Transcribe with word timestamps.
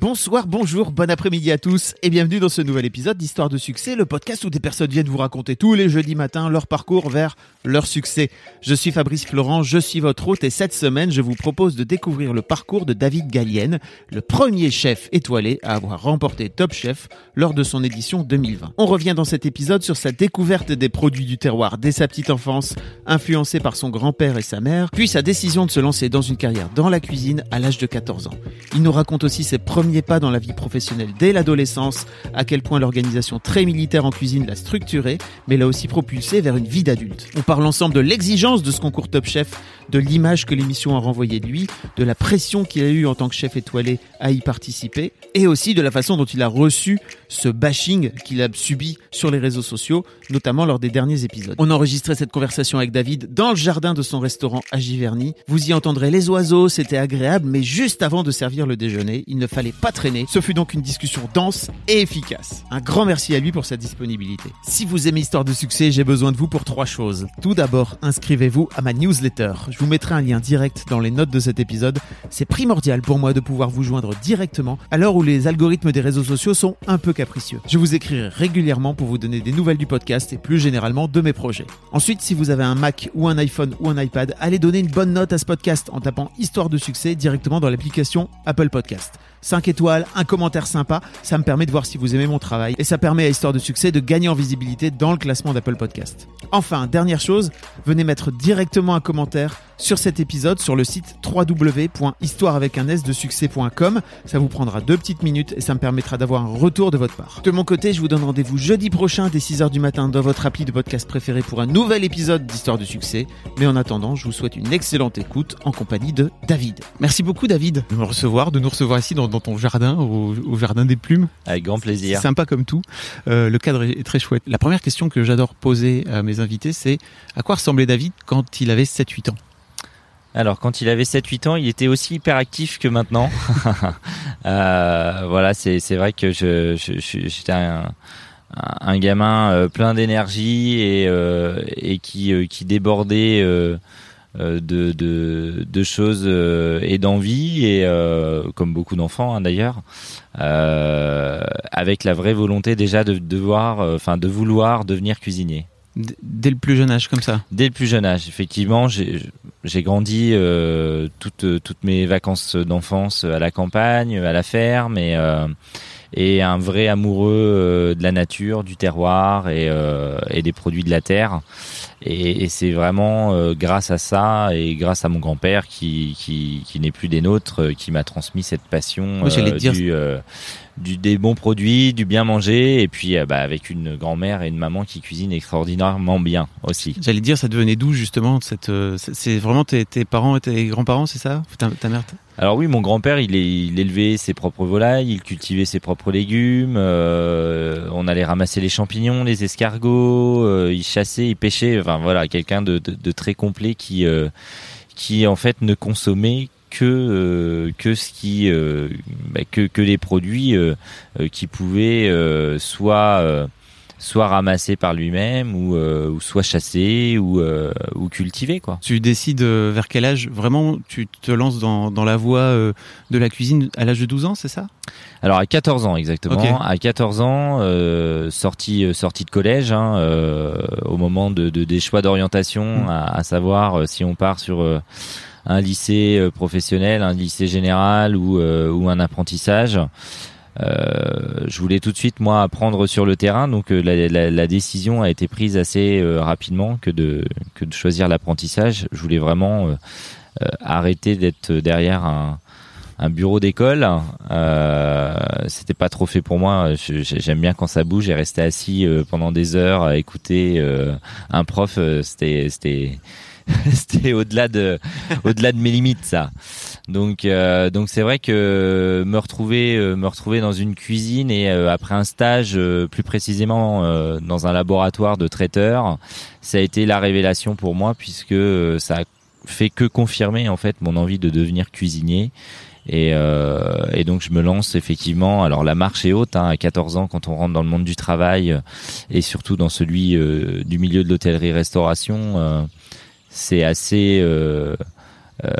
Bonsoir, 0.00 0.46
bonjour, 0.46 0.92
bon 0.92 1.10
après-midi 1.10 1.52
à 1.52 1.58
tous 1.58 1.94
et 2.02 2.08
bienvenue 2.08 2.40
dans 2.40 2.48
ce 2.48 2.62
nouvel 2.62 2.86
épisode 2.86 3.18
d'Histoire 3.18 3.50
de 3.50 3.58
succès, 3.58 3.96
le 3.96 4.06
podcast 4.06 4.42
où 4.44 4.48
des 4.48 4.58
personnes 4.58 4.90
viennent 4.90 5.10
vous 5.10 5.18
raconter 5.18 5.56
tous 5.56 5.74
les 5.74 5.90
jeudis 5.90 6.14
matins 6.14 6.48
leur 6.48 6.66
parcours 6.66 7.10
vers 7.10 7.36
leur 7.66 7.86
succès. 7.86 8.30
Je 8.62 8.74
suis 8.74 8.92
Fabrice 8.92 9.26
Florent, 9.26 9.62
je 9.62 9.76
suis 9.76 10.00
votre 10.00 10.26
hôte 10.26 10.42
et 10.42 10.48
cette 10.48 10.72
semaine 10.72 11.10
je 11.10 11.20
vous 11.20 11.34
propose 11.34 11.76
de 11.76 11.84
découvrir 11.84 12.32
le 12.32 12.40
parcours 12.40 12.86
de 12.86 12.94
David 12.94 13.30
Gallienne, 13.30 13.78
le 14.10 14.22
premier 14.22 14.70
chef 14.70 15.10
étoilé 15.12 15.58
à 15.62 15.74
avoir 15.74 16.00
remporté 16.00 16.48
Top 16.48 16.72
Chef 16.72 17.10
lors 17.34 17.52
de 17.52 17.62
son 17.62 17.84
édition 17.84 18.22
2020. 18.22 18.72
On 18.78 18.86
revient 18.86 19.12
dans 19.14 19.26
cet 19.26 19.44
épisode 19.44 19.82
sur 19.82 19.98
sa 19.98 20.12
découverte 20.12 20.72
des 20.72 20.88
produits 20.88 21.26
du 21.26 21.36
terroir 21.36 21.76
dès 21.76 21.92
sa 21.92 22.08
petite 22.08 22.30
enfance, 22.30 22.74
influencé 23.04 23.60
par 23.60 23.76
son 23.76 23.90
grand-père 23.90 24.38
et 24.38 24.42
sa 24.42 24.62
mère, 24.62 24.88
puis 24.92 25.08
sa 25.08 25.20
décision 25.20 25.66
de 25.66 25.70
se 25.70 25.80
lancer 25.80 26.08
dans 26.08 26.22
une 26.22 26.38
carrière 26.38 26.70
dans 26.74 26.88
la 26.88 27.00
cuisine 27.00 27.44
à 27.50 27.58
l'âge 27.58 27.76
de 27.76 27.84
14 27.84 28.28
ans. 28.28 28.34
Il 28.74 28.82
nous 28.82 28.92
raconte 28.92 29.24
aussi 29.24 29.44
ses 29.44 29.58
premiers 29.58 29.89
pas 30.02 30.20
dans 30.20 30.30
la 30.30 30.38
vie 30.38 30.52
professionnelle 30.52 31.10
dès 31.18 31.32
l'adolescence, 31.32 32.06
à 32.32 32.44
quel 32.44 32.62
point 32.62 32.78
l'organisation 32.78 33.38
très 33.38 33.64
militaire 33.64 34.04
en 34.04 34.10
cuisine 34.10 34.46
l'a 34.46 34.56
structuré, 34.56 35.18
mais 35.48 35.56
l'a 35.56 35.66
aussi 35.66 35.88
propulsé 35.88 36.40
vers 36.40 36.56
une 36.56 36.66
vie 36.66 36.84
d'adulte. 36.84 37.26
On 37.36 37.42
parle 37.42 37.66
ensemble 37.66 37.94
de 37.94 38.00
l'exigence 38.00 38.62
de 38.62 38.70
ce 38.70 38.80
concours 38.80 39.08
Top 39.08 39.26
Chef, 39.26 39.60
de 39.90 39.98
l'image 39.98 40.46
que 40.46 40.54
l'émission 40.54 40.96
a 40.96 40.98
renvoyée 40.98 41.40
de 41.40 41.46
lui, 41.46 41.66
de 41.96 42.04
la 42.04 42.14
pression 42.14 42.64
qu'il 42.64 42.82
a 42.82 42.88
eue 42.88 43.06
en 43.06 43.14
tant 43.14 43.28
que 43.28 43.34
chef 43.34 43.56
étoilé 43.56 43.98
à 44.18 44.30
y 44.30 44.40
participer, 44.40 45.12
et 45.34 45.46
aussi 45.46 45.74
de 45.74 45.82
la 45.82 45.90
façon 45.90 46.16
dont 46.16 46.24
il 46.24 46.42
a 46.42 46.48
reçu 46.48 46.98
ce 47.28 47.48
bashing 47.48 48.10
qu'il 48.24 48.42
a 48.42 48.48
subi 48.52 48.98
sur 49.10 49.30
les 49.30 49.38
réseaux 49.38 49.62
sociaux, 49.62 50.04
notamment 50.28 50.66
lors 50.66 50.78
des 50.78 50.90
derniers 50.90 51.24
épisodes. 51.24 51.54
On 51.58 51.70
a 51.70 51.74
enregistré 51.74 52.14
cette 52.14 52.32
conversation 52.32 52.78
avec 52.78 52.90
David 52.90 53.32
dans 53.32 53.50
le 53.50 53.56
jardin 53.56 53.94
de 53.94 54.02
son 54.02 54.18
restaurant 54.20 54.60
à 54.72 54.78
Giverny. 54.78 55.34
Vous 55.46 55.70
y 55.70 55.72
entendrez 55.72 56.10
les 56.10 56.28
oiseaux, 56.28 56.68
c'était 56.68 56.96
agréable, 56.96 57.48
mais 57.48 57.62
juste 57.62 58.02
avant 58.02 58.22
de 58.22 58.30
servir 58.30 58.66
le 58.66 58.76
déjeuner, 58.76 59.24
il 59.26 59.38
ne 59.38 59.46
fallait 59.46 59.72
pas 59.72 59.92
traîner. 59.92 60.26
Ce 60.28 60.40
fut 60.40 60.54
donc 60.54 60.74
une 60.74 60.82
discussion 60.82 61.28
dense 61.34 61.70
et 61.88 62.00
efficace. 62.00 62.64
Un 62.70 62.80
grand 62.80 63.04
merci 63.04 63.34
à 63.34 63.38
lui 63.38 63.52
pour 63.52 63.64
sa 63.64 63.76
disponibilité. 63.76 64.50
Si 64.66 64.84
vous 64.84 65.06
aimez 65.06 65.20
Histoire 65.20 65.44
de 65.44 65.52
succès, 65.52 65.92
j'ai 65.92 66.02
besoin 66.02 66.32
de 66.32 66.36
vous 66.38 66.48
pour 66.48 66.64
trois 66.64 66.86
choses. 66.86 67.26
Tout 67.42 67.54
d'abord, 67.54 67.96
inscrivez-vous 68.00 68.70
à 68.74 68.80
ma 68.80 68.94
newsletter. 68.94 69.52
Vous 69.80 69.86
mettrai 69.86 70.14
un 70.14 70.20
lien 70.20 70.40
direct 70.40 70.84
dans 70.90 71.00
les 71.00 71.10
notes 71.10 71.30
de 71.30 71.40
cet 71.40 71.58
épisode. 71.58 71.98
C'est 72.28 72.44
primordial 72.44 73.00
pour 73.00 73.18
moi 73.18 73.32
de 73.32 73.40
pouvoir 73.40 73.70
vous 73.70 73.82
joindre 73.82 74.14
directement 74.22 74.78
à 74.90 74.98
l'heure 74.98 75.16
où 75.16 75.22
les 75.22 75.46
algorithmes 75.46 75.90
des 75.90 76.02
réseaux 76.02 76.22
sociaux 76.22 76.52
sont 76.52 76.76
un 76.86 76.98
peu 76.98 77.14
capricieux. 77.14 77.60
Je 77.66 77.78
vous 77.78 77.94
écrirai 77.94 78.28
régulièrement 78.28 78.94
pour 78.94 79.06
vous 79.06 79.16
donner 79.16 79.40
des 79.40 79.52
nouvelles 79.52 79.78
du 79.78 79.86
podcast 79.86 80.34
et 80.34 80.38
plus 80.38 80.58
généralement 80.58 81.08
de 81.08 81.20
mes 81.22 81.32
projets. 81.32 81.66
Ensuite, 81.92 82.20
si 82.20 82.34
vous 82.34 82.50
avez 82.50 82.64
un 82.64 82.74
Mac 82.74 83.10
ou 83.14 83.26
un 83.26 83.38
iPhone 83.38 83.74
ou 83.80 83.88
un 83.88 84.00
iPad, 84.00 84.34
allez 84.38 84.58
donner 84.58 84.80
une 84.80 84.88
bonne 84.88 85.14
note 85.14 85.32
à 85.32 85.38
ce 85.38 85.46
podcast 85.46 85.88
en 85.92 86.00
tapant 86.00 86.30
Histoire 86.38 86.68
de 86.68 86.76
succès 86.76 87.14
directement 87.14 87.58
dans 87.58 87.70
l'application 87.70 88.28
Apple 88.44 88.68
Podcast. 88.68 89.14
5 89.42 89.68
étoiles, 89.68 90.06
un 90.14 90.24
commentaire 90.24 90.66
sympa, 90.66 91.00
ça 91.22 91.38
me 91.38 91.44
permet 91.44 91.64
de 91.64 91.70
voir 91.70 91.86
si 91.86 91.96
vous 91.96 92.14
aimez 92.14 92.26
mon 92.26 92.38
travail 92.38 92.74
et 92.76 92.84
ça 92.84 92.98
permet 92.98 93.24
à 93.24 93.28
Histoire 93.28 93.54
de 93.54 93.58
succès 93.58 93.90
de 93.90 94.00
gagner 94.00 94.28
en 94.28 94.34
visibilité 94.34 94.90
dans 94.90 95.12
le 95.12 95.16
classement 95.16 95.54
d'Apple 95.54 95.76
Podcast. 95.76 96.28
Enfin, 96.52 96.86
dernière 96.86 97.20
chose, 97.20 97.50
venez 97.86 98.04
mettre 98.04 98.30
directement 98.30 98.94
un 98.94 99.00
commentaire 99.00 99.60
sur 99.80 99.98
cet 99.98 100.20
épisode 100.20 100.60
sur 100.60 100.76
le 100.76 100.84
site 100.84 101.16
www.histoire 101.24 102.54
avec 102.54 102.78
un 102.78 102.88
s 102.88 103.02
de 103.02 103.12
succès.com. 103.12 104.00
Ça 104.24 104.38
vous 104.38 104.48
prendra 104.48 104.80
deux 104.80 104.96
petites 104.96 105.22
minutes 105.22 105.54
et 105.56 105.60
ça 105.60 105.74
me 105.74 105.78
permettra 105.78 106.16
d'avoir 106.18 106.42
un 106.42 106.54
retour 106.54 106.90
de 106.90 106.98
votre 106.98 107.16
part. 107.16 107.40
De 107.42 107.50
mon 107.50 107.64
côté, 107.64 107.92
je 107.92 108.00
vous 108.00 108.08
donne 108.08 108.22
rendez-vous 108.24 108.58
jeudi 108.58 108.90
prochain 108.90 109.28
dès 109.28 109.38
6h 109.38 109.70
du 109.70 109.80
matin 109.80 110.08
dans 110.08 110.20
votre 110.20 110.46
appli 110.46 110.64
de 110.64 110.72
podcast 110.72 111.08
préféré 111.08 111.42
pour 111.42 111.60
un 111.60 111.66
nouvel 111.66 112.04
épisode 112.04 112.46
d'Histoire 112.46 112.78
de 112.78 112.84
succès. 112.84 113.26
Mais 113.58 113.66
en 113.66 113.76
attendant, 113.76 114.14
je 114.16 114.24
vous 114.24 114.32
souhaite 114.32 114.56
une 114.56 114.72
excellente 114.72 115.18
écoute 115.18 115.56
en 115.64 115.72
compagnie 115.72 116.12
de 116.12 116.30
David. 116.46 116.80
Merci 117.00 117.22
beaucoup 117.22 117.46
David 117.46 117.84
de 117.90 117.96
me 117.96 118.04
recevoir, 118.04 118.52
de 118.52 118.58
nous 118.58 118.68
recevoir 118.68 118.98
ici 118.98 119.14
dans, 119.14 119.28
dans 119.28 119.40
ton 119.40 119.56
jardin, 119.56 119.96
au, 119.96 120.34
au 120.34 120.58
jardin 120.58 120.84
des 120.84 120.96
plumes. 120.96 121.28
Avec 121.46 121.64
grand 121.64 121.78
plaisir. 121.78 122.20
Sympa 122.20 122.44
comme 122.44 122.64
tout. 122.64 122.82
Euh, 123.28 123.48
le 123.48 123.58
cadre 123.58 123.82
est, 123.82 123.98
est 123.98 124.04
très 124.04 124.18
chouette. 124.18 124.42
La 124.46 124.58
première 124.58 124.80
question 124.80 125.08
que 125.08 125.22
j'adore 125.24 125.54
poser 125.54 126.04
à 126.12 126.22
mes 126.22 126.40
invités, 126.40 126.72
c'est 126.72 126.98
à 127.36 127.42
quoi 127.42 127.54
ressemblait 127.56 127.86
David 127.86 128.12
quand 128.26 128.60
il 128.60 128.70
avait 128.70 128.84
7-8 128.84 129.30
ans? 129.30 129.34
Alors, 130.34 130.60
quand 130.60 130.80
il 130.80 130.88
avait 130.88 131.04
7-8 131.04 131.46
ans, 131.48 131.56
il 131.56 131.66
était 131.66 131.88
aussi 131.88 132.14
hyper 132.14 132.36
actif 132.36 132.78
que 132.78 132.88
maintenant. 132.88 133.30
Euh, 134.46 135.26
voilà, 135.28 135.52
c'est 135.52 135.80
c'est 135.80 135.96
vrai 135.96 136.14
que 136.14 136.32
je 136.32 136.74
je- 136.74 136.98
je- 136.98 137.28
j'étais 137.28 137.52
un, 137.52 137.92
un 138.56 138.98
gamin 138.98 139.52
euh, 139.52 139.68
plein 139.68 139.92
d'énergie 139.92 140.80
et 140.80 141.06
euh, 141.08 141.62
et 141.76 141.98
qui 141.98 142.32
euh, 142.32 142.46
qui 142.46 142.64
débordait 142.64 143.42
euh, 143.42 143.76
euh, 144.40 144.60
de, 144.60 144.92
de 144.92 145.66
de 145.68 145.82
choses 145.82 146.24
euh, 146.26 146.80
et 146.82 146.96
d'envie 146.96 147.66
et 147.66 147.84
euh, 147.84 148.44
comme 148.54 148.72
beaucoup 148.72 148.96
d'enfants 148.96 149.34
hein, 149.34 149.42
d'ailleurs, 149.42 149.82
euh, 150.40 151.42
avec 151.72 152.04
la 152.04 152.14
vraie 152.14 152.34
volonté 152.34 152.76
déjà 152.76 153.04
de 153.04 153.18
devoir, 153.18 153.80
enfin 153.94 154.16
de 154.16 154.28
vouloir 154.28 154.86
devenir 154.86 155.20
cuisinier. 155.20 155.66
Dès 155.96 156.50
le 156.50 156.56
plus 156.56 156.76
jeune 156.76 156.90
âge 156.90 157.08
comme 157.08 157.20
ça 157.20 157.42
Dès 157.50 157.64
le 157.66 157.72
plus 157.72 157.86
jeune 157.86 158.06
âge, 158.06 158.28
effectivement, 158.28 158.86
j'ai 158.88 159.82
grandi 159.82 160.30
euh, 160.32 161.08
toutes 161.18 161.62
toutes 161.64 161.82
mes 161.84 162.06
vacances 162.06 162.54
d'enfance 162.56 163.24
à 163.24 163.38
la 163.38 163.50
campagne, 163.50 164.18
à 164.18 164.32
la 164.32 164.42
ferme 164.44 164.96
et 164.98 165.16
euh, 165.16 165.48
et 166.14 166.42
un 166.42 166.58
vrai 166.58 166.88
amoureux 166.88 167.30
euh, 167.32 167.94
de 167.94 168.02
la 168.02 168.10
nature, 168.12 168.62
du 168.64 168.76
terroir 168.76 169.48
et 169.48 169.68
et 170.30 170.42
des 170.42 170.52
produits 170.52 170.84
de 170.84 170.90
la 170.90 171.00
terre. 171.00 171.40
Et, 172.02 172.44
et 172.44 172.48
c'est 172.48 172.70
vraiment 172.70 173.52
grâce 173.54 173.90
à 173.90 173.98
ça 173.98 174.50
et 174.54 174.74
grâce 174.76 175.04
à 175.04 175.08
mon 175.08 175.18
grand-père 175.18 175.66
qui 175.66 176.14
qui 176.16 176.62
qui 176.66 176.78
n'est 176.80 176.92
plus 176.92 177.08
des 177.08 177.20
nôtres, 177.20 177.72
qui 177.76 177.90
m'a 177.90 178.04
transmis 178.04 178.42
cette 178.44 178.62
passion 178.62 179.22
Oui, 179.24 179.52
dire- 179.58 179.72
du 179.72 179.92
du 180.78 180.96
des 180.96 181.18
bons 181.18 181.34
produits, 181.34 181.92
du 181.92 182.04
bien 182.04 182.24
manger 182.24 182.82
et 182.82 182.88
puis 182.88 183.16
euh, 183.16 183.26
bah, 183.26 183.38
avec 183.38 183.70
une 183.70 183.96
grand-mère 183.96 184.42
et 184.42 184.48
une 184.48 184.56
maman 184.56 184.84
qui 184.84 185.00
cuisinent 185.00 185.32
extraordinairement 185.32 186.18
bien 186.20 186.48
aussi. 186.62 186.96
J'allais 187.00 187.20
dire, 187.20 187.36
ça 187.36 187.48
devenait 187.48 187.76
d'où 187.76 187.92
justement 187.92 188.40
cette, 188.40 188.68
euh, 188.68 188.96
c'est- 188.98 189.38
vraiment 189.38 189.64
tes, 189.64 189.84
tes 189.84 190.04
parents 190.04 190.36
et 190.36 190.40
tes 190.40 190.66
grands-parents, 190.66 191.06
c'est 191.06 191.18
ça? 191.18 191.42
Ta, 191.58 191.68
ta 191.70 191.88
mère 191.88 192.02
Alors 192.38 192.56
oui, 192.56 192.66
mon 192.66 192.80
grand-père, 192.80 193.18
il, 193.20 193.34
élevait 193.34 194.16
ses 194.16 194.32
propres 194.34 194.64
volailles, 194.64 195.12
il 195.12 195.22
cultivait 195.22 195.64
ses 195.66 195.80
propres 195.80 196.12
légumes, 196.12 196.74
euh, 196.76 197.88
on 197.92 198.08
allait 198.08 198.24
ramasser 198.24 198.60
les 198.60 198.68
champignons, 198.68 199.24
les 199.24 199.44
escargots, 199.44 200.44
euh, 200.44 200.72
il 200.72 200.82
chassait, 200.82 201.28
il 201.28 201.36
pêchait, 201.36 201.78
enfin 201.80 201.98
voilà, 201.98 202.28
quelqu'un 202.28 202.62
de, 202.62 202.78
de- 202.78 202.94
de 202.94 203.12
très 203.12 203.34
complet 203.34 203.74
qui, 203.74 204.06
euh, 204.06 204.28
qui 204.94 205.26
en 205.26 205.36
fait 205.36 205.60
ne 205.62 205.74
consommait 205.74 206.48
que 206.70 206.84
euh, 206.84 207.70
que 207.76 207.94
ce 207.94 208.10
qui 208.12 208.50
euh, 208.50 208.88
bah, 209.30 209.40
que 209.50 209.66
que 209.66 209.82
les 209.82 209.98
produits 209.98 210.56
euh, 210.56 210.74
qui 211.32 211.46
pouvaient 211.46 212.10
soit 212.58 213.48
soit 214.02 214.28
ramasser 214.28 214.76
par 214.76 214.94
lui-même 214.94 215.54
ou, 215.54 215.76
euh, 215.76 216.08
ou 216.08 216.22
soit 216.22 216.42
chasser 216.42 217.18
ou 217.18 217.38
euh, 217.38 217.70
ou 217.94 218.08
cultiver 218.08 218.58
quoi. 218.58 218.78
Tu 218.80 218.98
décides 218.98 219.42
euh, 219.42 219.72
vers 219.74 219.88
quel 219.88 220.06
âge 220.06 220.26
Vraiment, 220.30 220.78
tu 220.88 221.06
te 221.06 221.30
lances 221.30 221.58
dans, 221.58 221.90
dans 221.90 222.06
la 222.06 222.16
voie 222.16 222.40
de 223.10 223.18
la 223.18 223.28
cuisine 223.28 223.68
à 223.76 223.84
l'âge 223.84 224.00
de 224.00 224.06
12 224.06 224.24
ans, 224.24 224.34
c'est 224.34 224.48
ça? 224.48 224.68
Alors 225.22 225.36
à 225.36 225.44
14 225.44 225.84
ans 225.84 225.96
exactement. 225.96 226.58
À 226.62 226.78
14 226.78 227.20
ans, 227.20 227.60
sortie 228.30 228.94
sortie 228.94 229.26
de 229.26 229.30
collège, 229.30 229.70
hein, 229.70 230.02
au 230.86 230.96
moment 230.96 231.30
de, 231.30 231.50
de- 231.50 231.64
des 231.64 231.78
choix 231.80 232.00
d'orientation, 232.00 232.84
Mm. 232.84 232.88
à, 232.88 233.04
à 233.04 233.22
savoir 233.22 233.86
si 233.86 234.02
on 234.02 234.14
part 234.14 234.38
sur 234.40 234.80
un 235.46 235.60
lycée 235.60 236.18
euh, 236.18 236.30
professionnel, 236.30 237.02
un 237.02 237.12
lycée 237.12 237.46
général 237.46 238.16
ou 238.16 238.38
euh, 238.38 238.70
ou 238.70 238.88
un 238.88 239.00
apprentissage. 239.00 239.80
Euh, 240.60 241.44
je 241.46 241.60
voulais 241.60 241.80
tout 241.80 241.92
de 241.92 241.96
suite 241.96 242.20
moi 242.20 242.42
apprendre 242.42 242.86
sur 242.86 243.06
le 243.06 243.16
terrain, 243.16 243.48
donc 243.48 243.70
la, 243.70 244.46
décision 244.46 245.02
a 245.02 245.08
été 245.08 245.28
prise 245.28 245.56
assez 245.56 246.02
rapidement 246.18 246.76
que 246.82 246.90
de 246.90 247.24
choisir 247.70 248.08
l'apprentissage. 248.08 248.86
Je 248.92 249.00
voulais 249.00 249.18
vraiment 249.18 249.68
arrêter 250.60 251.16
d'être 251.16 251.52
derrière 251.52 252.04
un 252.04 253.10
bureau 253.10 253.40
d'école. 253.40 253.88
C'était 255.46 255.72
pas 255.72 255.88
trop 255.88 256.04
fait 256.04 256.20
pour 256.20 256.38
moi. 256.38 256.72
J'aime 256.74 257.40
bien 257.40 257.54
quand 257.54 257.68
ça 257.68 257.84
bouge 257.84 258.10
et 258.10 258.14
rester 258.14 258.42
assis 258.42 258.86
pendant 259.08 259.32
des 259.32 259.56
heures 259.56 259.84
à 259.84 259.96
écouter 259.96 260.62
un 261.30 261.44
prof. 261.44 261.78
C'était 262.02 262.98
c'était 263.72 264.12
au-delà 264.12 264.48
de 264.48 264.78
au-delà 265.24 265.52
de 265.52 265.58
mes 265.58 265.70
limites 265.70 266.04
ça. 266.04 266.30
Donc 266.88 267.24
euh, 267.24 267.70
donc 267.70 267.88
c'est 267.88 268.02
vrai 268.02 268.18
que 268.18 269.04
me 269.06 269.18
retrouver 269.18 269.76
euh, 269.76 269.96
me 269.96 270.06
retrouver 270.06 270.40
dans 270.40 270.52
une 270.52 270.74
cuisine 270.74 271.30
et 271.30 271.50
euh, 271.50 271.70
après 271.70 271.94
un 271.94 272.04
stage 272.04 272.58
plus 272.90 273.02
précisément 273.02 273.82
dans 274.20 274.46
un 274.46 274.52
laboratoire 274.52 275.16
de 275.16 275.28
traiteur, 275.28 275.98
ça 276.40 276.58
a 276.58 276.60
été 276.60 276.86
la 276.86 276.98
révélation 276.98 277.54
pour 277.54 277.74
moi 277.74 277.94
puisque 277.94 278.34
ça 278.78 278.98
a 278.98 279.02
fait 279.46 279.70
que 279.70 279.84
confirmer 279.84 280.48
en 280.48 280.56
fait 280.56 280.76
mon 280.80 280.96
envie 280.96 281.18
de 281.18 281.30
devenir 281.30 281.70
cuisinier. 281.70 282.30
Et, 282.88 283.10
et, 283.92 284.04
donc 284.04 284.22
je 284.22 284.32
me 284.32 284.40
lance 284.40 284.74
effectivement. 284.74 285.44
Alors 285.44 285.62
la 285.64 285.74
marche 285.74 286.04
est 286.04 286.12
haute 286.12 286.34
hein, 286.34 286.48
à 286.48 286.56
14 286.56 286.96
ans 286.96 287.06
quand 287.06 287.28
on 287.28 287.36
rentre 287.36 287.52
dans 287.52 287.62
le 287.62 287.68
monde 287.68 287.84
du 287.84 287.94
travail 287.94 288.58
et 289.10 289.20
surtout 289.20 289.56
dans 289.56 289.68
celui 289.68 290.16
du 290.64 290.78
milieu 290.78 291.04
de 291.04 291.08
l'hôtellerie-restauration. 291.08 292.68
C'est 293.30 293.64
assez 293.64 294.20
euh, 295.44 295.50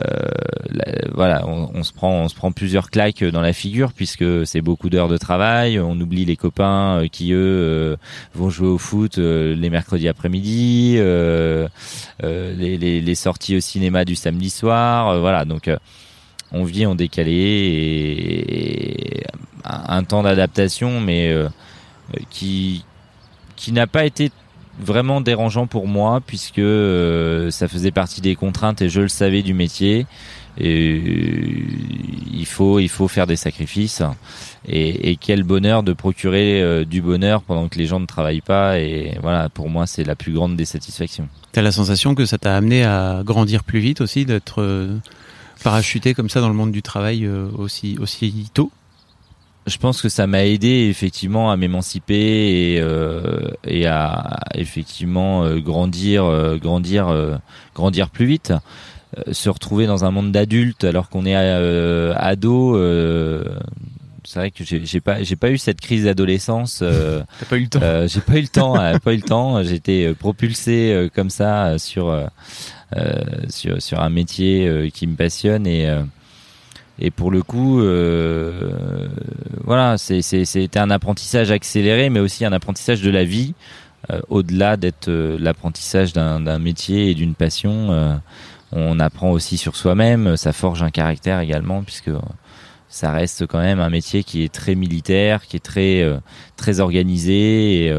voilà, 1.14 1.46
on, 1.46 1.82
se 1.82 1.92
prend, 1.92 2.12
on 2.12 2.28
se 2.28 2.34
prend 2.34 2.52
plusieurs 2.52 2.90
claques 2.90 3.24
dans 3.24 3.40
la 3.40 3.52
figure 3.52 3.92
puisque 3.92 4.46
c'est 4.46 4.60
beaucoup 4.60 4.90
d'heures 4.90 5.08
de 5.08 5.16
travail. 5.16 5.80
On 5.80 5.98
oublie 5.98 6.24
les 6.24 6.36
copains 6.36 7.02
euh, 7.02 7.08
qui 7.08 7.32
eux 7.32 7.38
euh, 7.38 7.96
vont 8.34 8.50
jouer 8.50 8.68
au 8.68 8.78
foot 8.78 9.18
les 9.18 9.70
mercredis 9.70 10.08
après-midi, 10.08 10.96
les, 10.96 11.68
les, 12.78 13.00
les, 13.00 13.14
sorties 13.14 13.56
au 13.56 13.60
cinéma 13.60 14.04
du 14.04 14.14
samedi 14.14 14.50
soir. 14.50 15.18
voilà, 15.20 15.44
donc 15.44 15.70
on 16.52 16.64
vit 16.64 16.86
en 16.86 16.94
décalé 16.94 17.32
et, 17.32 19.24
un 19.64 20.02
temps 20.04 20.22
d'adaptation, 20.22 21.00
mais 21.00 21.34
qui 22.30 22.84
qui 23.56 23.72
n'a 23.72 23.86
pas 23.86 24.06
été 24.06 24.32
vraiment 24.80 25.20
dérangeant 25.20 25.66
pour 25.66 25.86
moi 25.86 26.20
puisque 26.24 26.58
euh, 26.58 27.50
ça 27.50 27.68
faisait 27.68 27.90
partie 27.90 28.20
des 28.20 28.34
contraintes 28.34 28.82
et 28.82 28.88
je 28.88 29.00
le 29.00 29.08
savais 29.08 29.42
du 29.42 29.54
métier. 29.54 30.06
Et 30.58 30.66
euh, 30.66 31.54
il 32.32 32.46
faut 32.46 32.80
il 32.80 32.88
faut 32.88 33.06
faire 33.06 33.26
des 33.26 33.36
sacrifices 33.36 34.02
et, 34.66 35.16
quel 35.20 35.44
bonheur 35.44 35.82
de 35.82 35.92
procurer 35.92 36.60
euh, 36.60 36.84
du 36.84 37.00
bonheur 37.00 37.42
pendant 37.42 37.68
que 37.68 37.78
les 37.78 37.86
gens 37.86 38.00
ne 38.00 38.06
travaillent 38.06 38.40
pas 38.40 38.78
et 38.78 39.16
voilà 39.22 39.48
pour 39.48 39.68
moi 39.68 39.86
c'est 39.86 40.04
la 40.04 40.16
plus 40.16 40.32
grande 40.32 40.56
des 40.56 40.64
satisfactions. 40.64 41.28
T'as 41.52 41.62
la 41.62 41.72
sensation 41.72 42.14
que 42.14 42.26
ça 42.26 42.36
t'a 42.36 42.56
amené 42.56 42.84
à 42.84 43.22
grandir 43.24 43.62
plus 43.62 43.78
vite 43.78 44.00
aussi 44.00 44.24
d'être 44.24 44.88
parachuté 45.62 46.14
comme 46.14 46.28
ça 46.28 46.40
dans 46.40 46.48
le 46.48 46.54
monde 46.54 46.72
du 46.72 46.82
travail 46.82 47.28
aussi 47.28 47.96
aussi 48.00 48.50
tôt? 48.52 48.72
Je 49.70 49.78
pense 49.78 50.02
que 50.02 50.08
ça 50.08 50.26
m'a 50.26 50.44
aidé 50.44 50.88
effectivement 50.90 51.50
à 51.50 51.56
m'émanciper 51.56 52.74
et, 52.74 52.80
euh, 52.80 53.48
et 53.64 53.86
à 53.86 54.40
effectivement 54.54 55.44
euh, 55.44 55.60
grandir, 55.60 56.24
euh, 56.24 56.56
grandir, 56.56 57.08
euh, 57.08 57.36
grandir 57.74 58.10
plus 58.10 58.26
vite. 58.26 58.52
se 59.32 59.48
retrouver 59.48 59.86
dans 59.86 60.04
un 60.04 60.10
monde 60.10 60.32
d'adultes 60.32 60.84
alors 60.84 61.08
qu'on 61.08 61.24
est 61.24 61.34
ado. 61.34 62.76
c'est 64.24 64.38
vrai 64.38 64.50
que 64.50 64.64
j'ai 64.64 65.00
pas 65.00 65.22
j'ai 65.22 65.36
pas 65.36 65.50
eu 65.50 65.58
cette 65.58 65.80
crise 65.80 66.04
d'adolescence. 66.04 66.78
T'as 67.40 67.46
pas 67.46 67.56
eu 67.56 67.62
le 67.62 67.68
temps. 67.68 68.06
j'ai 68.06 68.20
pas 68.20 68.36
eu 68.36 68.42
le 68.42 68.48
temps. 68.48 68.74
pas 69.00 69.12
eu 69.12 69.16
le 69.16 69.22
temps. 69.22 69.62
J'étais 69.62 70.14
propulsé 70.14 71.08
comme 71.14 71.30
ça 71.30 71.78
sur 71.78 72.14
sur 73.48 73.80
sur 73.80 74.00
un 74.00 74.10
métier 74.10 74.90
qui 74.92 75.06
me 75.06 75.16
passionne 75.16 75.66
et 75.66 75.88
et 77.00 77.10
pour 77.10 77.30
le 77.30 77.42
coup, 77.42 77.80
euh, 77.80 79.08
voilà, 79.64 79.96
c'était 79.96 80.78
un 80.78 80.90
apprentissage 80.90 81.50
accéléré, 81.50 82.10
mais 82.10 82.20
aussi 82.20 82.44
un 82.44 82.52
apprentissage 82.52 83.00
de 83.00 83.10
la 83.10 83.24
vie, 83.24 83.54
euh, 84.10 84.20
au-delà 84.28 84.76
d'être 84.76 85.08
euh, 85.08 85.38
l'apprentissage 85.40 86.12
d'un 86.12 86.58
métier 86.58 87.10
et 87.10 87.14
d'une 87.14 87.34
passion. 87.34 87.92
Euh, 87.92 88.14
on 88.72 89.00
apprend 89.00 89.30
aussi 89.30 89.56
sur 89.56 89.76
soi-même, 89.76 90.36
ça 90.36 90.52
forge 90.52 90.82
un 90.82 90.90
caractère 90.90 91.40
également, 91.40 91.82
puisque 91.82 92.10
ça 92.88 93.12
reste 93.12 93.46
quand 93.46 93.60
même 93.60 93.80
un 93.80 93.90
métier 93.90 94.22
qui 94.22 94.44
est 94.44 94.52
très 94.52 94.74
militaire, 94.74 95.46
qui 95.46 95.56
est 95.56 95.64
très 95.64 96.04
très 96.56 96.78
organisé 96.80 97.86
et, 97.86 97.94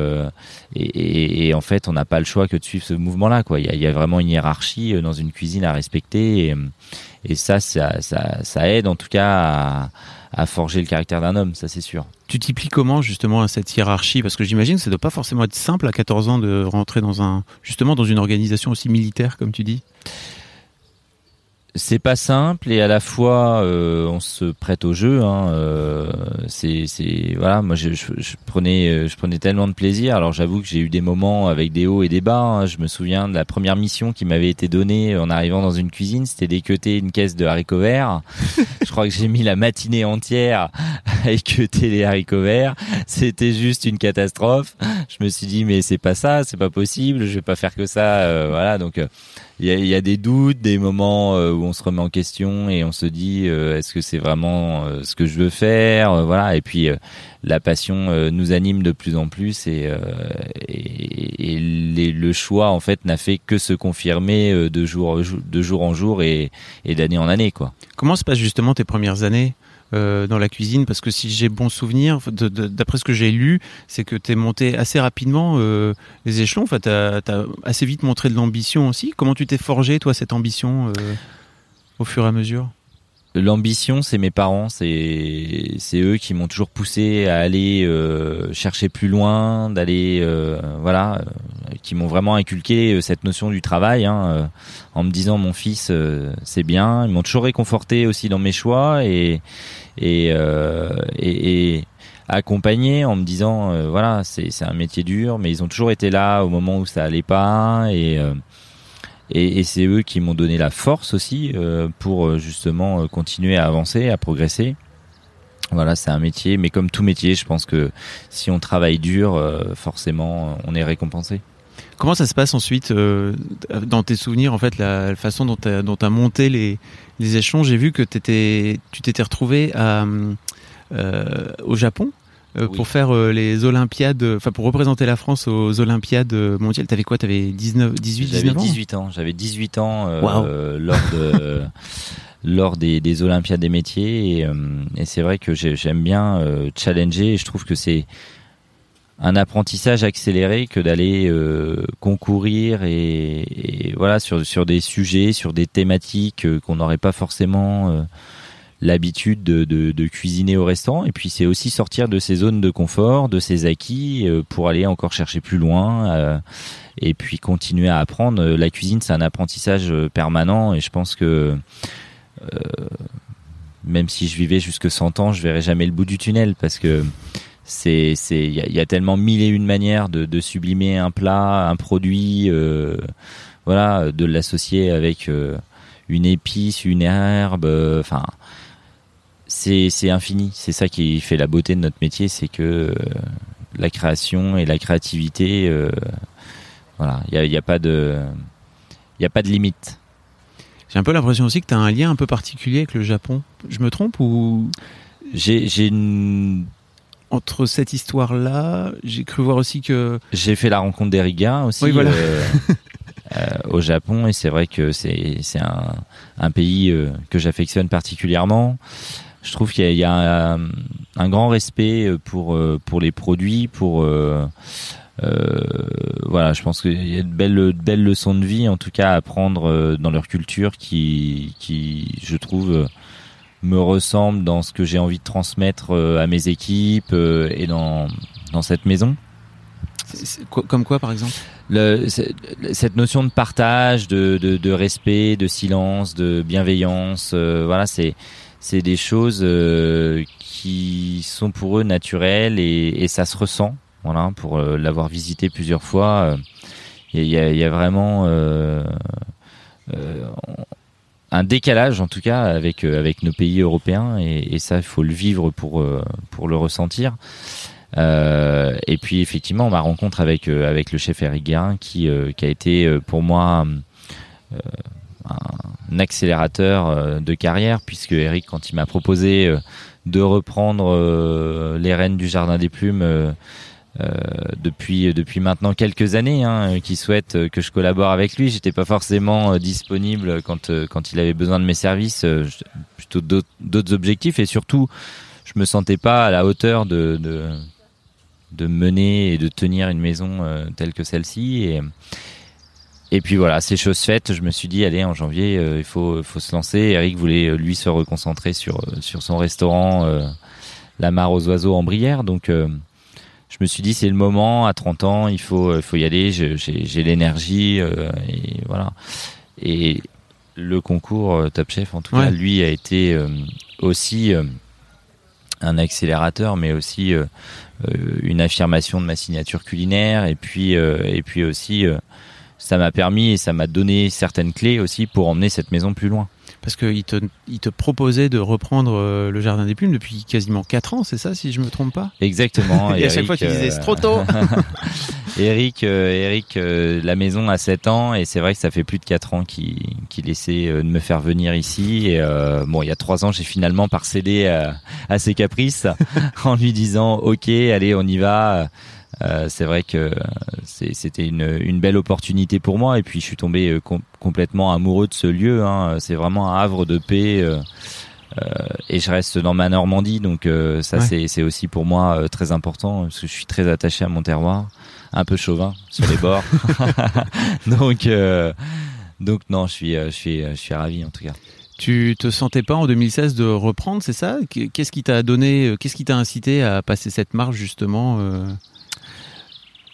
et, 0.75 1.47
et, 1.47 1.53
en 1.53 1.61
fait 1.61 1.89
on 1.89 1.93
n'a 1.93 2.05
pas 2.05 2.19
le 2.19 2.25
choix 2.25 2.47
que 2.47 2.55
de 2.55 2.63
suivre 2.63 2.85
ce 2.85 2.93
mouvement-là. 2.93 3.43
Quoi, 3.43 3.59
il 3.59 3.65
y 3.65 3.69
a, 3.69 3.75
y 3.75 3.85
a 3.85 3.91
vraiment 3.91 4.21
une 4.21 4.29
hiérarchie 4.29 4.93
dans 5.01 5.11
une 5.11 5.33
cuisine 5.33 5.65
à 5.65 5.73
respecter 5.73 6.47
et, 6.47 6.55
et 7.25 7.35
ça, 7.35 7.59
ça, 7.59 8.01
ça, 8.01 8.43
ça, 8.43 8.67
aide 8.69 8.87
en 8.87 8.95
tout 8.95 9.07
cas 9.09 9.27
à, 9.29 9.89
à 10.33 10.45
forger 10.45 10.81
le 10.81 10.87
caractère 10.87 11.21
d'un 11.21 11.35
homme, 11.35 11.55
ça 11.55 11.67
c'est 11.67 11.81
sûr. 11.81 12.05
Tu 12.27 12.39
t'y 12.39 12.53
plies 12.53 12.69
comment 12.69 13.01
justement 13.01 13.41
à 13.41 13.47
cette 13.47 13.75
hiérarchie? 13.75 14.21
Parce 14.21 14.35
que 14.35 14.43
j'imagine 14.43 14.75
que 14.75 14.81
ça 14.81 14.89
doit 14.89 14.99
pas 14.99 15.09
forcément 15.09 15.43
être 15.43 15.55
simple 15.55 15.87
à 15.87 15.91
14 15.91 16.29
ans 16.29 16.39
de 16.39 16.63
rentrer 16.63 17.01
dans 17.01 17.21
un 17.21 17.43
justement 17.61 17.95
dans 17.95 18.05
une 18.05 18.19
organisation 18.19 18.71
aussi 18.71 18.89
militaire 18.89 19.37
comme 19.37 19.51
tu 19.51 19.63
dis 19.63 19.83
c'est 21.75 21.99
pas 21.99 22.15
simple 22.15 22.71
et 22.71 22.81
à 22.81 22.87
la 22.87 22.99
fois 22.99 23.61
euh, 23.61 24.05
on 24.07 24.19
se 24.19 24.45
prête 24.45 24.83
au 24.83 24.93
jeu. 24.93 25.21
Hein, 25.23 25.49
euh, 25.53 26.11
c'est, 26.47 26.85
voilà, 27.37 27.61
moi 27.61 27.75
je, 27.75 27.93
je, 27.93 28.07
je, 28.17 28.35
prenais 28.45 28.89
euh, 28.89 29.07
je 29.07 29.15
prenais 29.15 29.39
tellement 29.39 29.67
de 29.67 29.73
plaisir. 29.73 30.15
Alors 30.15 30.33
j'avoue 30.33 30.61
que 30.61 30.67
j'ai 30.67 30.79
eu 30.79 30.89
des 30.89 31.01
moments 31.01 31.47
avec 31.47 31.71
des 31.71 31.87
hauts 31.87 32.03
et 32.03 32.09
des 32.09 32.21
bas. 32.21 32.39
Hein. 32.39 32.65
Je 32.65 32.77
me 32.79 32.87
souviens 32.87 33.29
de 33.29 33.35
la 33.35 33.45
première 33.45 33.75
mission 33.75 34.11
qui 34.11 34.25
m'avait 34.25 34.49
été 34.49 34.67
donnée 34.67 35.17
en 35.17 35.29
arrivant 35.29 35.61
dans 35.61 35.71
une 35.71 35.91
cuisine, 35.91 36.25
c'était 36.25 36.47
d'équeuter 36.47 36.97
une 36.97 37.11
caisse 37.11 37.35
de 37.35 37.45
haricots 37.45 37.79
verts. 37.79 38.21
je 38.85 38.91
crois 38.91 39.07
que 39.07 39.13
j'ai 39.13 39.27
mis 39.27 39.43
la 39.43 39.55
matinée 39.55 40.03
entière 40.03 40.69
à 41.23 41.31
équeuter 41.31 41.89
les 41.89 42.03
haricots 42.03 42.41
verts. 42.41 42.75
C'était 43.07 43.53
juste 43.53 43.85
une 43.85 43.97
catastrophe. 43.97 44.75
Je 45.07 45.23
me 45.23 45.29
suis 45.29 45.47
dit 45.47 45.63
mais 45.63 45.81
c'est 45.81 45.97
pas 45.97 46.15
ça, 46.15 46.43
c'est 46.43 46.57
pas 46.57 46.69
possible. 46.69 47.25
Je 47.25 47.35
vais 47.35 47.41
pas 47.41 47.55
faire 47.55 47.75
que 47.75 47.85
ça. 47.85 48.21
Euh, 48.21 48.47
voilà 48.49 48.77
donc 48.77 48.99
il 49.61 49.67
y 49.67 49.71
a, 49.71 49.75
y 49.75 49.93
a, 49.93 50.01
des 50.01 50.17
doutes, 50.17 50.59
des 50.59 50.79
moments 50.79 51.35
euh, 51.35 51.51
où 51.61 51.65
on 51.65 51.73
se 51.73 51.83
remet 51.83 52.01
en 52.01 52.09
question 52.09 52.69
et 52.69 52.83
on 52.83 52.91
se 52.91 53.05
dit 53.05 53.43
euh, 53.45 53.77
est-ce 53.77 53.93
que 53.93 54.01
c'est 54.01 54.17
vraiment 54.17 54.85
euh, 54.85 55.03
ce 55.03 55.15
que 55.15 55.25
je 55.25 55.37
veux 55.37 55.49
faire, 55.49 56.25
voilà. 56.25 56.55
Et 56.55 56.61
puis 56.61 56.89
la 57.43 57.59
passion 57.59 58.29
nous 58.31 58.51
anime 58.51 58.83
de 58.83 58.91
plus 58.91 59.15
en 59.15 59.27
plus 59.27 59.65
et, 59.67 59.89
et, 60.67 61.59
le 61.59 62.33
choix 62.33 62.69
en 62.69 62.79
fait 62.79 63.03
n'a 63.05 63.17
fait 63.17 63.39
que 63.45 63.57
se 63.57 63.73
confirmer 63.73 64.69
de 64.69 64.85
jour 64.85 65.19
de 65.19 65.61
jour 65.61 65.81
en 65.81 65.93
jour 65.93 66.21
et, 66.21 66.51
et 66.85 66.95
d'année 66.95 67.17
en 67.17 67.27
année 67.27 67.51
quoi. 67.51 67.73
Comment 67.95 68.15
se 68.15 68.23
passent 68.23 68.37
justement 68.37 68.73
tes 68.73 68.83
premières 68.83 69.23
années 69.23 69.53
euh, 69.93 70.25
dans 70.25 70.39
la 70.39 70.47
cuisine? 70.47 70.85
Parce 70.85 71.01
que 71.01 71.11
si 71.11 71.29
j'ai 71.29 71.49
bon 71.49 71.67
souvenir, 71.67 72.19
d'après 72.31 72.97
ce 72.97 73.03
que 73.03 73.11
j'ai 73.11 73.29
lu, 73.29 73.59
c'est 73.87 74.05
que 74.05 74.15
tu 74.15 74.31
es 74.31 74.35
monté 74.35 74.77
assez 74.77 74.99
rapidement 74.99 75.55
euh, 75.57 75.93
les 76.25 76.41
échelons. 76.41 76.63
Enfin, 76.63 76.79
tu 76.79 76.89
as, 76.89 77.21
assez 77.63 77.85
vite 77.85 78.03
montré 78.03 78.29
de 78.29 78.35
l'ambition 78.35 78.87
aussi. 78.87 79.13
Comment 79.15 79.35
tu 79.35 79.45
t'es 79.45 79.57
forgé, 79.57 79.99
toi, 79.99 80.13
cette 80.13 80.31
ambition 80.31 80.87
euh, 80.97 81.13
au 82.01 82.05
fur 82.05 82.25
et 82.25 82.27
à 82.27 82.31
mesure 82.31 82.69
L'ambition, 83.33 84.01
c'est 84.01 84.17
mes 84.17 84.29
parents, 84.29 84.67
c'est 84.67 85.79
eux 85.93 86.17
qui 86.17 86.33
m'ont 86.33 86.49
toujours 86.49 86.69
poussé 86.69 87.27
à 87.27 87.37
aller 87.37 87.85
euh, 87.85 88.51
chercher 88.51 88.89
plus 88.89 89.07
loin, 89.07 89.69
d'aller 89.69 90.19
euh, 90.21 90.59
voilà, 90.81 91.19
euh, 91.19 91.75
qui 91.81 91.95
m'ont 91.95 92.07
vraiment 92.07 92.35
inculqué 92.35 92.99
cette 92.99 93.23
notion 93.23 93.49
du 93.49 93.61
travail, 93.61 94.05
hein, 94.05 94.51
en 94.95 95.03
me 95.03 95.11
disant 95.11 95.37
mon 95.37 95.53
fils 95.53 95.93
c'est 96.43 96.63
bien. 96.63 97.05
Ils 97.05 97.11
m'ont 97.11 97.23
toujours 97.23 97.45
réconforté 97.45 98.05
aussi 98.05 98.27
dans 98.27 98.39
mes 98.39 98.51
choix 98.51 99.05
et 99.05 99.41
et 99.97 100.25
et, 100.25 101.77
et 101.77 101.85
accompagné 102.27 103.05
en 103.05 103.15
me 103.15 103.23
disant 103.23 103.71
voilà 103.89 104.25
c'est 104.25 104.51
c'est 104.51 104.65
un 104.65 104.73
métier 104.73 105.03
dur, 105.03 105.39
mais 105.39 105.49
ils 105.51 105.63
ont 105.63 105.69
toujours 105.69 105.91
été 105.91 106.09
là 106.09 106.41
au 106.41 106.49
moment 106.49 106.79
où 106.79 106.85
ça 106.85 107.05
allait 107.05 107.21
pas 107.21 107.87
et 107.91 108.19
et, 109.33 109.63
c'est 109.63 109.85
eux 109.85 110.01
qui 110.01 110.19
m'ont 110.19 110.33
donné 110.33 110.57
la 110.57 110.69
force 110.69 111.13
aussi 111.13 111.51
euh, 111.55 111.87
pour 111.99 112.27
euh, 112.27 112.37
justement 112.37 113.01
euh, 113.01 113.07
continuer 113.07 113.57
à 113.57 113.65
avancer, 113.65 114.09
à 114.09 114.17
progresser. 114.17 114.75
Voilà, 115.71 115.95
c'est 115.95 116.11
un 116.11 116.19
métier, 116.19 116.57
mais 116.57 116.69
comme 116.69 116.89
tout 116.89 117.03
métier, 117.03 117.33
je 117.35 117.45
pense 117.45 117.65
que 117.65 117.91
si 118.29 118.51
on 118.51 118.59
travaille 118.59 118.99
dur, 118.99 119.41
forcément, 119.75 120.57
on 120.67 120.75
est 120.75 120.83
récompensé. 120.83 121.39
Comment 121.97 122.13
ça 122.13 122.27
se 122.27 122.33
passe 122.33 122.53
ensuite 122.53 122.91
dans 122.91 124.03
tes 124.03 124.17
souvenirs, 124.17 124.53
en 124.53 124.57
fait, 124.57 124.77
la, 124.77 125.15
façon 125.15 125.45
dont 125.45 125.55
tu 125.55 125.69
as, 125.69 126.09
monté 126.09 126.49
les, 126.49 126.77
les 127.21 127.37
échelons? 127.37 127.63
J'ai 127.63 127.77
vu 127.77 127.93
que 127.93 128.03
tu 128.03 128.19
t'étais 128.19 129.23
retrouvé 129.23 129.71
au 130.91 131.75
Japon 131.77 132.11
euh, 132.57 132.67
pour 132.67 132.87
faire 132.87 133.15
euh, 133.15 133.31
les 133.31 133.63
Olympiades, 133.63 134.23
enfin 134.35 134.51
pour 134.51 134.65
représenter 134.65 135.05
la 135.05 135.15
France 135.15 135.47
aux 135.47 135.79
Olympiades 135.79 136.33
mondiales. 136.33 136.85
T'avais 136.85 137.03
quoi? 137.03 137.17
T'avais 137.17 137.45
19, 137.51 137.93
18, 137.93 138.25
19 138.25 138.57
ans? 138.57 138.61
18 138.61 138.93
ans. 138.93 139.09
J'avais 139.09 139.31
18 139.31 139.77
ans 139.77 140.07
euh, 140.09 140.77
lors 140.77 140.99
de 141.13 141.61
lors 142.43 142.75
des, 142.75 142.99
des, 142.99 143.23
Olympiades 143.23 143.61
des 143.61 143.69
métiers 143.69 144.39
et, 144.39 144.47
et 144.97 145.05
c'est 145.05 145.21
vrai 145.21 145.37
que 145.37 145.53
j'aime 145.53 146.03
bien 146.03 146.41
challenger. 146.75 147.33
Et 147.33 147.37
je 147.37 147.45
trouve 147.45 147.63
que 147.63 147.75
c'est 147.75 148.05
un 149.19 149.35
apprentissage 149.35 150.03
accéléré 150.03 150.67
que 150.67 150.79
d'aller 150.79 151.31
concourir 151.99 152.83
et, 152.83 153.41
et, 153.41 153.93
voilà 153.95 154.19
sur 154.19 154.45
sur 154.45 154.65
des 154.65 154.81
sujets, 154.81 155.31
sur 155.31 155.53
des 155.53 155.67
thématiques 155.67 156.47
qu'on 156.61 156.75
n'aurait 156.75 156.97
pas 156.97 157.11
forcément 157.11 158.05
l'habitude 158.81 159.43
de, 159.43 160.07
cuisiner 160.07 160.57
au 160.57 160.65
restaurant. 160.65 161.05
Et 161.05 161.11
puis 161.11 161.29
c'est 161.29 161.45
aussi 161.45 161.69
sortir 161.69 162.09
de 162.09 162.19
ses 162.19 162.35
zones 162.35 162.61
de 162.61 162.69
confort, 162.69 163.29
de 163.29 163.39
ses 163.39 163.65
acquis, 163.65 164.27
pour 164.49 164.69
aller 164.69 164.85
encore 164.85 165.13
chercher 165.13 165.41
plus 165.41 165.57
loin. 165.57 166.41
et 166.97 167.13
puis 167.13 167.39
continuer 167.39 167.89
à 167.89 167.99
apprendre. 167.99 168.43
La 168.43 168.69
cuisine, 168.69 169.01
c'est 169.01 169.13
un 169.13 169.21
apprentissage 169.21 169.93
permanent. 170.13 170.73
Et 170.73 170.81
je 170.81 170.89
pense 170.89 171.15
que 171.15 171.55
même 173.83 174.09
si 174.09 174.27
je 174.27 174.37
vivais 174.37 174.59
jusque 174.59 174.89
100 174.89 175.19
ans, 175.19 175.33
je 175.33 175.41
verrais 175.41 175.61
jamais 175.61 175.85
le 175.85 175.91
bout 175.91 176.05
du 176.05 176.17
tunnel 176.17 176.55
parce 176.55 176.79
que 176.79 177.03
c'est 177.63 178.13
c'est 178.15 178.45
il 178.45 178.53
y, 178.53 178.79
a, 178.79 178.85
tellement 178.85 179.17
mille 179.17 179.41
et 179.41 179.47
une 179.47 179.65
manières 179.65 180.09
de, 180.09 180.39
sublimer 180.39 180.97
un 180.97 181.11
plat, 181.11 181.69
un 181.69 181.75
produit, 181.75 182.49
euh, 182.49 182.97
voilà, 183.65 184.11
de 184.11 184.25
l'associer 184.25 184.91
avec 184.91 185.29
euh, 185.29 185.57
une 186.09 186.25
épice, 186.25 186.85
une 186.85 187.01
herbe, 187.01 187.65
euh, 187.65 187.99
enfin. 187.99 188.23
C'est 189.51 190.09
infini. 190.09 190.51
C'est 190.53 190.71
ça 190.71 190.87
qui 190.87 191.19
fait 191.21 191.37
la 191.37 191.47
beauté 191.47 191.75
de 191.75 191.81
notre 191.81 191.97
métier, 192.01 192.27
c'est 192.27 192.47
que 192.47 192.93
la 193.77 193.89
création 193.89 194.57
et 194.57 194.65
la 194.65 194.77
créativité, 194.77 195.69
voilà, 196.97 197.21
il 197.27 197.35
y 197.35 197.37
a, 197.37 197.45
y 197.45 197.57
a 197.57 197.61
pas 197.61 197.79
de 197.79 198.19
il 199.19 199.23
y 199.23 199.25
a 199.25 199.29
pas 199.29 199.43
de 199.43 199.49
limite. 199.49 199.99
J'ai 200.89 200.99
un 200.99 201.03
peu 201.03 201.11
l'impression 201.13 201.45
aussi 201.45 201.61
que 201.61 201.67
tu 201.67 201.73
as 201.73 201.77
un 201.77 201.91
lien 201.91 202.09
un 202.09 202.15
peu 202.15 202.27
particulier 202.27 202.79
avec 202.79 202.93
le 202.93 203.03
Japon. 203.03 203.43
Je 203.69 203.79
me 203.79 203.89
trompe 203.89 204.19
ou? 204.19 204.69
J'ai 205.33 205.87
une 205.87 206.65
entre 207.29 207.65
cette 207.65 207.93
histoire-là, 207.93 208.91
j'ai 209.03 209.23
cru 209.23 209.41
voir 209.41 209.55
aussi 209.55 209.79
que 209.79 210.19
j'ai 210.33 210.57
fait 210.57 210.69
la 210.69 210.79
rencontre 210.79 211.11
d'Eric 211.11 211.45
aussi 211.65 211.89
voilà. 211.91 212.11
euh, 212.11 212.43
euh, 213.37 213.45
au 213.69 213.79
Japon 213.79 214.27
et 214.27 214.33
c'est 214.33 214.49
vrai 214.49 214.67
que 214.67 214.91
c'est 214.91 215.37
c'est 215.41 215.61
un, 215.61 215.95
un 216.37 216.51
pays 216.51 216.89
euh, 216.89 217.11
que 217.29 217.39
j'affectionne 217.39 217.87
particulièrement. 217.87 218.77
Je 219.41 219.51
trouve 219.53 219.71
qu'il 219.71 219.83
y 219.83 219.87
a, 219.87 219.91
il 219.91 219.97
y 219.97 220.03
a 220.03 220.53
un, 220.53 220.69
un, 221.17 221.29
grand 221.29 221.47
respect 221.47 222.11
pour 222.25 222.57
pour 222.85 223.01
les 223.01 223.11
produits, 223.11 223.67
pour 223.67 224.05
euh, 225.23 225.59
voilà, 226.25 226.53
je 226.53 226.63
pense 226.63 226.81
qu'il 226.81 227.07
y 227.07 227.19
a 227.19 227.23
de 227.23 227.27
belles, 227.27 227.55
de 227.55 227.71
belles 227.71 228.03
leçons 228.03 228.33
de 228.33 228.45
vie, 228.45 228.67
en 228.67 228.77
tout 228.77 228.91
cas, 228.91 229.11
à 229.11 229.15
apprendre 229.15 229.69
euh, 229.69 229.97
dans 229.97 230.09
leur 230.09 230.27
culture 230.27 230.77
qui, 230.77 231.55
qui, 231.59 232.15
je 232.23 232.37
trouve, 232.37 232.71
euh, 232.71 232.85
me 233.61 233.79
ressemble 233.79 234.43
dans 234.43 234.61
ce 234.61 234.73
que 234.73 234.83
j'ai 234.83 234.97
envie 234.97 235.19
de 235.19 235.23
transmettre 235.23 235.91
à 235.91 236.25
mes 236.25 236.47
équipes 236.47 237.13
et 237.13 237.67
dans, 237.67 238.07
dans 238.53 238.63
cette 238.63 238.87
maison. 238.87 239.15
comme 240.49 240.83
quoi, 240.83 240.97
par 240.97 241.11
exemple? 241.11 241.33
Le, 241.69 242.07
Cette 242.09 242.95
notion 242.95 243.23
de 243.23 243.29
partage, 243.29 244.07
de, 244.07 244.39
de, 244.41 244.57
de, 244.57 244.71
respect, 244.71 245.35
de 245.35 245.45
silence, 245.45 246.15
de 246.15 246.41
bienveillance, 246.41 247.35
voilà, 247.35 247.85
c'est 247.85 248.15
c'est 248.61 248.81
des 248.81 248.95
choses 248.95 249.45
qui 250.39 251.21
sont 251.23 251.51
pour 251.51 251.79
eux 251.79 251.83
naturelles 251.83 252.59
et, 252.59 252.93
et 252.95 253.07
ça 253.09 253.25
se 253.25 253.35
ressent. 253.35 253.75
Voilà, 254.03 254.31
pour 254.35 254.57
euh, 254.57 254.77
l'avoir 254.77 255.07
visité 255.09 255.49
plusieurs 255.49 255.83
fois, 255.83 256.35
il 257.13 257.19
euh, 257.19 257.23
y, 257.23 257.37
a, 257.37 257.51
y, 257.51 257.63
a, 257.63 257.69
vraiment 257.69 258.25
euh, 258.25 258.83
un 261.29 261.43
décalage 261.43 262.01
en 262.01 262.07
tout 262.07 262.21
cas 262.21 262.43
avec 262.43 262.83
avec 262.83 263.21
nos 263.21 263.31
pays 263.31 263.61
européens 263.61 264.17
et, 264.19 264.55
et 264.55 264.59
ça 264.59 264.77
il 264.77 264.83
faut 264.83 265.03
le 265.03 265.13
vivre 265.13 265.51
pour 265.51 265.85
pour 266.29 266.47
le 266.47 266.55
ressentir 266.55 267.15
euh, 267.97 268.77
et 268.87 268.97
puis 268.97 269.21
effectivement 269.21 269.69
ma 269.69 269.81
rencontre 269.81 270.21
avec 270.21 270.47
avec 270.47 270.91
le 270.91 270.97
chef 270.97 271.21
Eric 271.21 271.43
Guérin 271.43 271.77
qui 271.77 272.09
qui 272.37 272.45
a 272.45 272.49
été 272.49 272.99
pour 273.05 273.21
moi 273.21 273.65
un 275.91 275.99
accélérateur 275.99 277.21
de 277.21 277.33
carrière 277.33 277.79
puisque 277.85 278.13
Eric 278.13 278.45
quand 278.47 278.69
il 278.69 278.75
m'a 278.75 278.85
proposé 278.85 279.53
de 280.05 280.21
reprendre 280.21 281.77
les 281.77 281.95
rênes 281.95 282.17
du 282.17 282.27
jardin 282.27 282.57
des 282.57 282.69
plumes 282.69 283.33
euh, 283.99 284.07
depuis 284.63 285.13
depuis 285.13 285.41
maintenant 285.41 285.73
quelques 285.73 286.15
années, 286.15 286.45
hein, 286.45 286.79
qui 286.79 286.95
souhaite 286.95 287.49
que 287.49 287.59
je 287.59 287.71
collabore 287.71 288.09
avec 288.09 288.37
lui. 288.37 288.49
J'étais 288.49 288.71
pas 288.71 288.85
forcément 288.85 289.51
euh, 289.51 289.59
disponible 289.59 290.41
quand 290.43 290.69
euh, 290.69 290.87
quand 290.89 291.11
il 291.11 291.19
avait 291.19 291.33
besoin 291.33 291.59
de 291.59 291.65
mes 291.65 291.73
services, 291.73 292.25
plutôt 292.95 293.19
d'autres 293.19 293.93
objectifs 293.93 294.39
et 294.39 294.45
surtout, 294.45 294.87
je 295.43 295.51
me 295.57 295.65
sentais 295.65 295.97
pas 295.97 296.27
à 296.27 296.31
la 296.31 296.45
hauteur 296.45 296.85
de 296.85 297.17
de, 297.21 297.49
de 298.53 298.65
mener 298.65 299.33
et 299.33 299.37
de 299.37 299.49
tenir 299.49 299.89
une 299.89 299.99
maison 299.99 300.39
telle 300.77 300.93
que 300.93 301.03
celle-ci 301.03 301.63
et 301.63 301.81
et 303.11 303.21
puis 303.21 303.35
voilà, 303.35 303.61
ces 303.61 303.77
choses 303.77 303.99
faites, 303.99 304.33
je 304.33 304.41
me 304.41 304.51
suis 304.51 304.67
dit 304.67 304.85
allez 304.85 305.03
en 305.03 305.13
janvier, 305.13 305.55
il 305.77 305.83
faut 305.83 306.23
faut 306.23 306.39
se 306.39 306.55
lancer. 306.55 306.79
Eric 306.79 307.17
voulait 307.17 307.55
lui 307.57 307.75
se 307.75 307.89
reconcentrer 307.89 308.53
sur 308.53 308.79
sur 309.01 309.21
son 309.21 309.37
restaurant 309.37 310.05
La 310.99 311.11
Mare 311.11 311.31
aux 311.31 311.47
oiseaux 311.47 311.75
en 311.75 311.83
Brière, 311.83 312.23
donc 312.23 312.49
je 313.51 313.57
me 313.59 313.65
suis 313.65 313.83
dit 313.83 313.93
c'est 313.93 314.07
le 314.07 314.15
moment 314.15 314.65
à 314.65 314.73
30 314.73 315.03
ans 315.03 315.27
il 315.27 315.39
faut 315.39 315.75
il 315.75 315.81
faut 315.81 315.97
y 315.97 316.05
aller. 316.05 316.31
J'ai 316.31 317.03
l'énergie 317.03 317.81
euh, 317.81 318.09
et 318.27 318.61
voilà. 318.65 318.93
Et 319.61 320.01
le 320.55 320.79
concours 320.79 321.35
euh, 321.35 321.49
Top 321.49 321.69
Chef 321.69 321.93
en 321.93 322.01
tout 322.01 322.15
cas 322.15 322.29
lui 322.29 322.63
a 322.63 322.69
été 322.69 323.13
euh, 323.13 323.27
aussi 323.79 324.33
un 325.59 325.77
accélérateur 325.77 326.55
mais 326.55 326.71
aussi 326.71 327.13
une 328.23 328.41
affirmation 328.41 329.01
de 329.01 329.05
ma 329.05 329.17
signature 329.17 329.65
culinaire 329.65 330.25
et 330.25 330.35
puis 330.35 330.71
et 330.71 331.21
puis 331.23 331.43
aussi 331.43 331.85
ça 332.61 332.77
m'a 332.77 332.91
permis 332.91 333.31
et 333.31 333.37
ça 333.37 333.53
m'a 333.53 333.67
donné 333.67 334.09
certaines 334.09 334.53
clés 334.53 334.79
aussi 334.79 335.07
pour 335.07 335.27
emmener 335.27 335.49
cette 335.49 335.71
maison 335.71 335.93
plus 335.93 336.09
loin 336.09 336.27
parce 336.61 336.75
qu'il 336.75 337.03
te, 337.03 337.19
il 337.47 337.59
te 337.59 337.69
proposait 337.69 338.29
de 338.29 338.37
reprendre 338.37 338.93
euh, 338.93 339.31
le 339.31 339.41
Jardin 339.41 339.65
des 339.65 339.75
Plumes 339.75 339.91
depuis 339.91 340.25
quasiment 340.25 340.63
4 340.63 340.93
ans, 340.93 341.03
c'est 341.03 341.17
ça, 341.17 341.33
si 341.33 341.51
je 341.51 341.59
me 341.59 341.69
trompe 341.69 341.93
pas? 341.93 342.11
Exactement. 342.21 342.93
Et 342.95 343.05
à 343.05 343.09
chaque 343.09 343.25
fois, 343.25 343.35
tu 343.35 343.47
disais, 343.47 343.71
c'est 343.71 343.79
trop 343.79 343.95
tôt 343.95 344.19
Eric, 345.39 345.83
euh, 345.83 346.11
Eric 346.11 346.57
euh, 346.57 347.01
la 347.03 347.15
maison 347.15 347.49
a 347.49 347.57
7 347.57 347.87
ans, 347.87 348.13
et 348.13 348.25
c'est 348.25 348.39
vrai 348.39 348.53
que 348.53 348.59
ça 348.59 348.69
fait 348.69 348.83
plus 348.83 348.99
de 348.99 349.05
4 349.05 349.33
ans 349.33 349.43
qu'il 349.43 350.29
essaie 350.29 350.67
de 350.67 350.81
me 350.83 350.99
faire 350.99 351.19
venir 351.19 351.55
ici. 351.55 352.09
Et 352.09 352.21
bon, 352.67 352.83
il 352.83 352.87
y 352.87 352.91
a 352.91 352.95
3 352.95 353.25
ans, 353.25 353.31
j'ai 353.31 353.43
finalement 353.43 353.87
parcédé 353.87 354.47
à, 354.47 354.75
à 355.09 355.19
ses 355.19 355.33
caprices 355.33 355.87
en 356.43 356.55
lui 356.55 356.73
disant, 356.73 357.15
ok, 357.15 357.49
allez, 357.49 357.95
on 357.95 358.03
y 358.03 358.17
va. 358.17 358.69
Euh, 359.23 359.47
c'est 359.49 359.65
vrai 359.65 359.83
que 359.83 360.11
c'était 360.65 361.27
une, 361.27 361.57
une, 361.61 361.79
belle 361.79 361.97
opportunité 361.97 362.59
pour 362.59 362.77
moi 362.79 362.97
et 362.97 363.03
puis 363.03 363.19
je 363.19 363.25
suis 363.25 363.35
tombé 363.35 363.69
euh, 363.69 363.81
complètement 364.19 364.73
amoureux 364.73 365.07
de 365.07 365.13
ce 365.13 365.27
lieu. 365.27 365.63
Hein. 365.65 365.97
C'est 365.99 366.15
vraiment 366.15 366.53
un 366.53 366.59
havre 366.59 366.85
de 366.85 366.97
paix. 366.97 367.41
Euh, 367.41 367.59
et 368.87 368.99
je 368.99 369.11
reste 369.11 369.37
dans 369.37 369.53
ma 369.53 369.67
Normandie, 369.67 370.21
donc 370.21 370.47
ça 370.81 371.01
c'est 371.01 371.43
aussi 371.43 371.67
pour 371.67 371.83
moi 371.83 372.29
très 372.29 372.53
important 372.53 373.03
parce 373.03 373.19
que 373.19 373.27
je 373.27 373.31
suis 373.33 373.45
très 373.45 373.67
attaché 373.67 374.05
à 374.05 374.07
mon 374.07 374.23
terroir, 374.23 374.69
un 375.11 375.25
peu 375.25 375.35
chauvin 375.35 375.73
sur 375.89 376.07
les 376.07 376.15
bords. 376.15 376.43
donc 377.67 378.07
donc 379.19 379.41
non, 379.49 379.67
je 379.67 379.73
suis 379.73 379.95
je 379.95 380.09
suis 380.11 380.43
je 380.43 380.55
suis 380.55 380.73
ravi 380.73 381.03
en 381.03 381.09
tout 381.09 381.25
cas. 381.25 381.33
Tu 381.77 382.15
te 382.17 382.31
sentais 382.31 382.63
pas 382.63 382.75
en 382.75 382.87
2016 382.87 383.35
de 383.35 383.43
reprendre, 383.43 384.01
c'est 384.01 384.13
ça? 384.13 384.37
Qu'est-ce 384.49 384.93
qui 384.93 385.03
t'a 385.03 385.23
donné, 385.23 385.75
qu'est-ce 385.77 385.97
qui 385.97 386.05
t'a 386.05 386.15
incité 386.15 386.63
à 386.63 386.81
passer 386.81 387.09
cette 387.09 387.33
marche 387.33 387.57
justement 387.57 388.17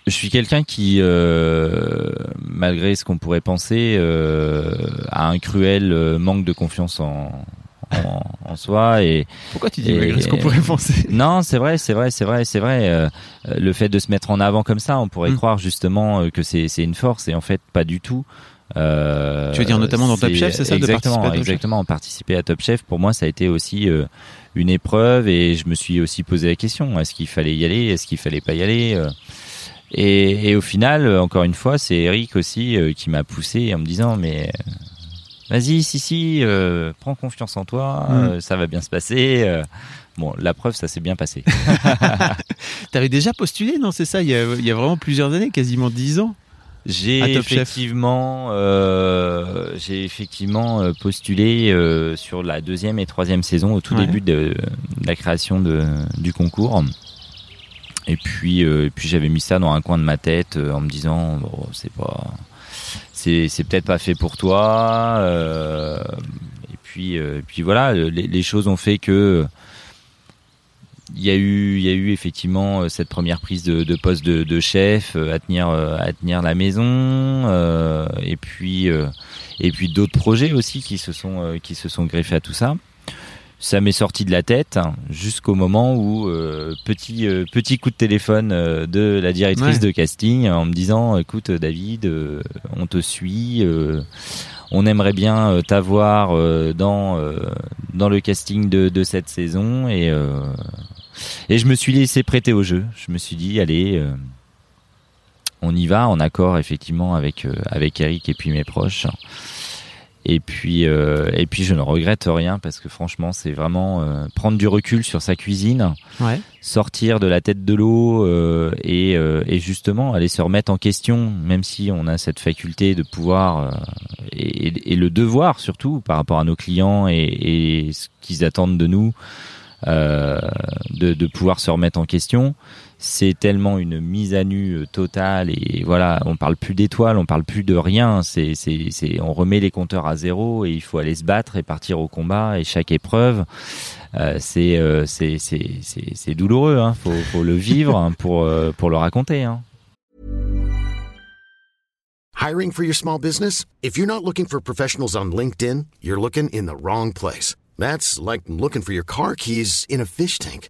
je 0.08 0.14
suis 0.14 0.30
quelqu'un 0.30 0.64
qui, 0.64 1.00
euh, 1.02 2.14
malgré 2.40 2.96
ce 2.96 3.04
qu'on 3.04 3.18
pourrait 3.18 3.42
penser, 3.42 3.98
euh, 4.00 4.72
a 5.10 5.28
un 5.28 5.38
cruel 5.38 5.92
euh, 5.92 6.18
manque 6.18 6.46
de 6.46 6.54
confiance 6.54 7.02
en, 7.02 7.46
en, 7.92 8.22
en 8.46 8.56
soi. 8.56 9.04
Et 9.04 9.28
pourquoi 9.52 9.70
tu 9.70 9.82
dis 9.82 9.92
malgré 9.92 10.22
ce 10.22 10.30
qu'on 10.30 10.38
pourrait 10.38 10.62
penser? 10.62 11.06
Non, 11.10 11.42
c'est 11.42 11.58
vrai, 11.58 11.78
c'est 11.78 11.94
vrai, 11.94 12.10
c'est 12.10 12.24
vrai, 12.24 12.46
c'est 12.46 12.60
vrai. 12.60 12.88
Euh, 12.88 13.10
le 13.58 13.74
fait 13.74 13.90
de 13.90 14.00
se 14.00 14.10
mettre 14.10 14.32
en 14.32 14.40
avant 14.40 14.64
comme 14.64 14.80
ça, 14.80 14.98
on 14.98 15.10
pourrait 15.10 15.32
hmm. 15.32 15.36
croire 15.36 15.58
justement 15.58 16.30
que 16.30 16.42
c'est 16.42 16.68
une 16.78 16.96
force, 16.96 17.28
et 17.28 17.36
en 17.36 17.42
fait, 17.42 17.60
pas 17.74 17.84
du 17.84 18.00
tout. 18.00 18.26
Euh, 18.76 19.52
tu 19.54 19.60
veux 19.60 19.66
dire 19.66 19.80
notamment 19.80 20.08
dans 20.08 20.18
Top 20.18 20.34
Chef, 20.34 20.54
c'est 20.54 20.66
ça 20.66 20.76
Exactement, 20.76 21.18
de 21.18 21.22
participer 21.22 21.38
à 21.38 21.40
exactement. 21.40 21.86
Participer 21.86 22.36
à 22.38 22.44
Top 22.44 22.62
Chef, 22.62 22.84
pour 22.84 23.00
moi, 23.00 23.12
ça 23.12 23.26
a 23.26 23.30
été 23.30 23.50
aussi 23.50 23.90
une 24.56 24.70
épreuve, 24.70 25.28
et 25.28 25.56
je 25.56 25.68
me 25.68 25.76
suis 25.76 26.00
aussi 26.00 26.24
posé 26.24 26.48
la 26.48 26.56
question 26.56 26.98
est-ce 26.98 27.14
qu'il 27.14 27.28
fallait 27.28 27.56
y 27.56 27.66
aller, 27.66 27.88
est-ce 27.88 28.08
qu'il 28.08 28.18
fallait 28.18 28.42
pas 28.42 28.54
y 28.54 28.64
aller 28.64 28.98
et, 29.92 30.50
et, 30.50 30.56
au 30.56 30.62
final, 30.62 31.06
euh, 31.06 31.22
encore 31.22 31.44
une 31.44 31.54
fois, 31.54 31.78
c'est 31.78 31.96
Eric 31.96 32.36
aussi 32.36 32.76
euh, 32.78 32.94
qui 32.94 33.10
m'a 33.10 33.24
poussé 33.24 33.74
en 33.74 33.80
me 33.80 33.86
disant 33.86 34.18
mais 34.18 34.50
euh, 34.50 34.72
vas-y, 35.50 35.82
si 35.84 36.00
si, 36.00 36.44
prends 37.00 37.16
confiance 37.16 37.56
en 37.58 37.66
toi, 37.66 38.08
mm. 38.10 38.42
ça 38.42 38.58
va 38.58 38.68
bien 38.68 38.82
se 38.82 38.90
passer. 38.90 39.62
Bon, 40.18 40.34
la 40.40 40.56
preuve, 40.56 40.76
ça 40.76 40.88
s'est 40.88 41.00
bien 41.00 41.16
passé. 41.16 41.44
T'avais 42.92 43.08
déjà 43.08 43.34
postulé, 43.34 43.78
non 43.80 43.92
C'est 43.92 44.06
ça, 44.06 44.24
il 44.24 44.30
y, 44.30 44.36
a, 44.36 44.44
il 44.56 44.66
y, 44.66 44.72
a, 44.72 44.76
vraiment 44.76 44.98
plusieurs 44.98 45.32
années, 45.34 45.52
quasiment 45.52 45.90
dix 45.90 46.20
ans. 46.20 46.36
J'ai 46.88 47.36
effectivement, 47.36 48.50
j'ai 49.78 50.04
effectivement 50.04 50.92
postulé 51.02 51.74
sur 52.16 52.44
la 52.44 52.62
deuxième 52.62 52.98
et 52.98 53.06
troisième 53.06 53.44
saison 53.44 53.74
au 53.74 53.82
tout 53.82 53.94
début 53.94 54.22
de, 54.22 54.34
de, 54.34 54.56
la 55.06 55.16
création 55.16 55.60
de, 55.60 55.86
du 56.18 56.34
concours. 56.34 56.84
Et 58.08 58.16
puis, 58.16 58.64
euh, 58.64 58.86
et 58.86 58.90
puis 58.90 59.08
j'avais 59.10 59.30
mis 59.30 59.42
ça 59.42 59.60
dans 59.60 59.74
un 59.74 59.82
coin 59.82 59.98
de 59.98 60.04
ma 60.04 60.18
tête 60.18 60.56
euh, 60.56 60.72
en 60.72 60.80
me 60.80 60.90
disant, 60.90 61.40
c'est 61.74 61.92
pas, 61.92 62.34
c'est, 63.14 63.50
c'est 63.50 63.64
peut-être 63.64 63.86
pas 63.86 63.98
fait 63.98 64.16
pour 64.16 64.38
toi. 64.38 65.18
Euh, 65.20 66.02
et 66.72 66.78
puis, 66.84 67.18
euh, 67.18 67.42
puis 67.46 67.62
voilà, 67.62 67.94
les, 67.94 68.44
choses 68.44 68.68
ont 68.68 68.78
fait 68.78 68.98
que 68.98 69.46
il 71.16 71.24
y 71.24 71.30
a 71.30 71.36
eu, 71.36 71.78
il 71.78 71.84
y 71.84 71.90
a 71.90 71.94
eu 71.94 72.12
effectivement 72.12 72.88
cette 72.90 73.10
première 73.10 73.40
prise 73.40 73.64
de, 73.64 73.84
de 73.84 73.96
poste 73.96 74.24
de, 74.24 74.44
de, 74.44 74.60
chef 74.60 75.16
à 75.16 75.40
tenir, 75.40 75.70
à 75.70 76.12
tenir 76.14 76.42
la 76.42 76.54
maison, 76.54 76.84
euh, 76.86 78.08
et 78.22 78.36
puis, 78.36 78.88
et 78.88 79.72
puis 79.72 79.90
d'autres 79.90 80.18
projets 80.18 80.52
aussi 80.52 80.82
qui 80.82 80.98
se 80.98 81.12
sont, 81.12 81.58
qui 81.64 81.76
se 81.76 81.90
sont 81.90 82.06
greffés 82.06 82.36
à 82.36 82.42
tout 82.42 82.54
ça 82.54 82.76
ça 83.60 83.82
m'est 83.82 83.92
sorti 83.92 84.24
de 84.24 84.32
la 84.32 84.44
tête 84.44 84.80
jusqu'au 85.10 85.56
moment 85.56 85.96
où 85.96 86.30
euh, 86.30 86.76
petit 86.86 87.28
euh, 87.28 87.46
petit 87.52 87.80
coup 87.80 87.90
de 87.90 87.96
téléphone 87.96 88.52
euh, 88.52 88.86
de 88.86 89.20
la 89.22 89.34
directrice 89.34 89.80
de 89.80 89.90
casting 89.90 90.48
en 90.48 90.66
me 90.66 90.74
disant 90.74 91.18
écoute 91.18 91.50
David 91.50 92.12
on 92.76 92.86
te 92.86 93.02
suit 93.02 93.66
on 94.72 94.86
aimerait 94.86 95.14
bien 95.14 95.62
t'avoir 95.68 96.30
dans 96.74 97.20
dans 97.94 98.10
le 98.10 98.20
casting 98.20 98.70
de, 98.70 98.90
de 98.90 99.04
cette 99.04 99.30
saison. 99.30 99.88
Et 99.88 100.14
et 101.50 101.58
je 101.58 101.66
me 101.66 101.74
suis 101.74 101.94
laissé 101.94 102.22
prêter 102.22 102.54
au 102.54 102.62
jeu. 102.62 102.86
Je 102.96 103.12
me 103.12 103.18
suis 103.18 103.36
dit 103.36 103.60
allez 103.60 104.04
on 105.62 105.76
y 105.76 105.88
va 105.88 106.08
en 106.08 106.20
accord 106.20 106.58
effectivement 106.58 107.16
avec 107.16 107.48
avec 107.68 108.00
Eric 108.02 108.30
et 108.30 108.34
puis 108.34 108.52
mes 108.52 108.64
proches 108.64 109.08
et 110.30 110.42
puis, 110.42 110.86
euh, 110.86 111.30
et 111.32 111.46
puis 111.46 111.64
je 111.64 111.74
ne 111.74 111.80
regrette 111.80 112.26
rien 112.28 112.60
parce 112.60 112.82
que 112.82 112.90
franchement, 112.90 113.32
c'est 113.32 113.54
vraiment 113.54 114.02
euh, 114.02 114.26
prendre 114.36 114.58
du 114.58 114.68
recul 114.68 115.06
sur 115.06 115.22
sa 115.22 115.38
cuisine, 115.38 115.94
ouais. 116.20 116.42
sortir 116.60 117.22
de 117.22 117.28
la 117.28 117.40
tête 117.40 117.64
de 117.64 117.74
l'eau 117.74 118.26
euh, 118.26 118.72
et, 118.84 119.16
euh, 119.16 119.42
et, 119.48 119.60
justement 119.60 120.14
aller 120.14 120.28
se 120.28 120.42
remettre 120.42 120.70
en 120.70 120.78
question, 120.78 121.32
même 121.32 121.64
si 121.64 121.92
on 121.94 122.08
a 122.08 122.18
cette 122.18 122.42
faculté 122.42 122.94
de 122.94 123.04
pouvoir 123.04 123.58
euh, 123.58 123.72
et, 124.34 124.92
et, 124.92 124.96
le 124.98 125.10
devoir 125.10 125.62
surtout 125.62 126.02
par 126.02 126.18
rapport 126.18 126.40
à 126.40 126.44
nos 126.44 126.58
clients 126.58 127.08
et, 127.08 127.14
et 127.16 127.94
ce 127.94 128.10
qu'ils 128.20 128.44
attendent 128.44 128.78
de 128.78 128.88
nous, 128.88 129.14
de, 129.86 131.14
de 131.14 131.28
pouvoir 131.28 131.62
se 131.62 131.72
remettre 131.72 132.00
en 132.00 132.06
question 132.06 132.54
c'est 133.00 133.38
tellement 133.38 133.78
une 133.78 134.00
mise 134.00 134.34
à 134.34 134.44
nu 134.44 134.74
euh, 134.74 134.86
totale 134.86 135.50
et 135.52 135.84
voilà, 135.86 136.20
on 136.26 136.36
parle 136.36 136.56
plus 136.56 136.74
d'étoiles, 136.74 137.18
on 137.18 137.26
parle 137.26 137.44
plus 137.44 137.64
de 137.64 137.76
rien. 137.76 138.24
C'est, 138.24 138.56
c'est, 138.56 138.88
c'est, 138.92 139.22
on 139.22 139.34
remet 139.34 139.60
les 139.60 139.72
compteurs 139.72 140.08
à 140.08 140.16
zéro 140.16 140.66
et 140.66 140.72
il 140.72 140.82
faut 140.82 140.98
aller 140.98 141.16
se 141.16 141.24
battre 141.24 141.58
et 141.58 141.64
partir 141.64 142.00
au 142.00 142.08
combat 142.08 142.60
et 142.60 142.64
chaque 142.64 142.92
épreuve. 142.92 143.46
Euh, 144.16 144.38
c'est, 144.40 144.78
euh, 144.78 145.06
c'est, 145.06 145.38
c'est, 145.38 145.80
c'est, 145.82 146.16
c'est 146.16 146.34
douloureux, 146.34 146.78
hein. 146.78 146.96
faut, 146.96 147.14
faut 147.32 147.44
le 147.44 147.56
vivre 147.56 147.96
hein, 147.96 148.14
pour, 148.18 148.44
euh, 148.44 148.72
pour 148.76 148.90
le 148.90 148.98
raconter. 148.98 149.44
Hein. 149.44 149.62
Hiring 152.40 152.72
for 152.72 152.84
your 152.84 152.96
small 152.96 153.20
business? 153.20 153.66
If 153.82 153.98
you're 153.98 154.08
not 154.08 154.24
looking 154.24 154.46
for 154.46 154.62
professionals 154.62 155.16
on 155.16 155.32
LinkedIn, 155.32 155.88
you're 156.02 156.20
looking 156.20 156.50
in 156.50 156.66
the 156.66 156.76
wrong 156.76 157.12
place. 157.12 157.56
That's 157.78 158.20
like 158.20 158.44
looking 158.48 158.82
for 158.82 158.94
your 158.94 159.04
car 159.04 159.36
keys 159.36 159.86
in 159.90 160.00
a 160.00 160.06
fish 160.06 160.38
tank. 160.40 160.70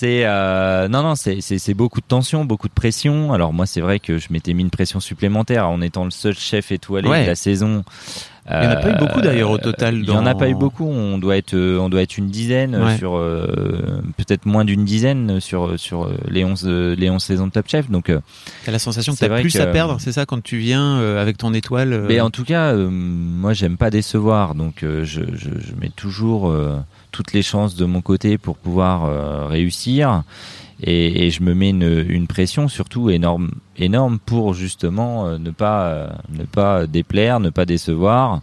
c'est 0.00 0.24
euh, 0.24 0.88
non 0.88 1.02
non 1.02 1.14
c'est 1.14 1.42
c'est 1.42 1.74
beaucoup 1.74 2.00
de 2.00 2.06
tension, 2.06 2.46
beaucoup 2.46 2.68
de 2.68 2.72
pression. 2.72 3.34
Alors 3.34 3.52
moi 3.52 3.66
c'est 3.66 3.82
vrai 3.82 4.00
que 4.00 4.16
je 4.16 4.28
m'étais 4.30 4.54
mis 4.54 4.62
une 4.62 4.70
pression 4.70 4.98
supplémentaire 4.98 5.68
en 5.68 5.82
étant 5.82 6.04
le 6.04 6.10
seul 6.10 6.34
chef 6.34 6.72
étoilé 6.72 7.06
de 7.06 7.26
la 7.26 7.34
saison. 7.34 7.84
Il 8.52 8.60
n'y 8.60 8.66
en 8.66 8.70
a 8.70 8.76
pas 8.76 8.90
eu 8.90 8.96
beaucoup 8.98 9.20
d'ailleurs 9.20 9.50
au 9.50 9.58
total. 9.58 9.96
Il 9.96 10.02
n'y 10.02 10.10
en 10.10 10.26
a 10.26 10.34
pas 10.34 10.48
eu 10.48 10.54
beaucoup. 10.54 10.86
On 10.86 11.18
doit 11.18 11.36
être, 11.36 11.56
on 11.56 11.88
doit 11.88 12.02
être 12.02 12.18
une 12.18 12.28
dizaine 12.28 12.76
ouais. 12.76 12.96
sur 12.96 13.16
euh, 13.16 14.02
peut-être 14.16 14.46
moins 14.46 14.64
d'une 14.64 14.84
dizaine 14.84 15.40
sur 15.40 15.78
sur 15.78 16.10
les 16.28 16.44
11 16.44 16.66
les 16.66 17.10
11 17.10 17.22
saisons 17.22 17.46
de 17.46 17.52
Top 17.52 17.68
Chef. 17.68 17.90
Donc 17.90 18.12
t'as 18.64 18.72
la 18.72 18.78
sensation 18.78 19.14
que 19.14 19.18
t'as 19.18 19.40
plus 19.40 19.52
que, 19.52 19.58
à 19.58 19.66
perdre, 19.66 19.96
c'est 20.00 20.12
ça 20.12 20.26
quand 20.26 20.42
tu 20.42 20.58
viens 20.58 20.98
euh, 20.98 21.20
avec 21.20 21.38
ton 21.38 21.54
étoile. 21.54 22.06
Mais 22.08 22.20
en 22.20 22.30
tout 22.30 22.44
cas, 22.44 22.72
euh, 22.72 22.88
moi 22.90 23.52
j'aime 23.52 23.76
pas 23.76 23.90
décevoir, 23.90 24.54
donc 24.54 24.78
je, 24.80 25.04
je, 25.04 25.22
je, 25.34 25.74
mets 25.80 25.90
toujours 25.90 26.54
toutes 27.12 27.32
les 27.32 27.42
chances 27.42 27.76
de 27.76 27.84
mon 27.84 28.00
côté 28.00 28.38
pour 28.38 28.56
pouvoir 28.56 29.48
réussir. 29.48 30.22
Et, 30.82 31.26
et, 31.26 31.30
je 31.30 31.42
me 31.42 31.54
mets 31.54 31.70
une, 31.70 32.06
une, 32.08 32.26
pression 32.26 32.68
surtout 32.68 33.10
énorme, 33.10 33.50
énorme 33.76 34.18
pour 34.18 34.54
justement 34.54 35.26
euh, 35.26 35.38
ne 35.38 35.50
pas 35.50 35.88
euh, 35.88 36.08
ne 36.30 36.44
pas 36.44 36.86
déplaire, 36.86 37.38
ne 37.38 37.50
pas 37.50 37.66
décevoir 37.66 38.40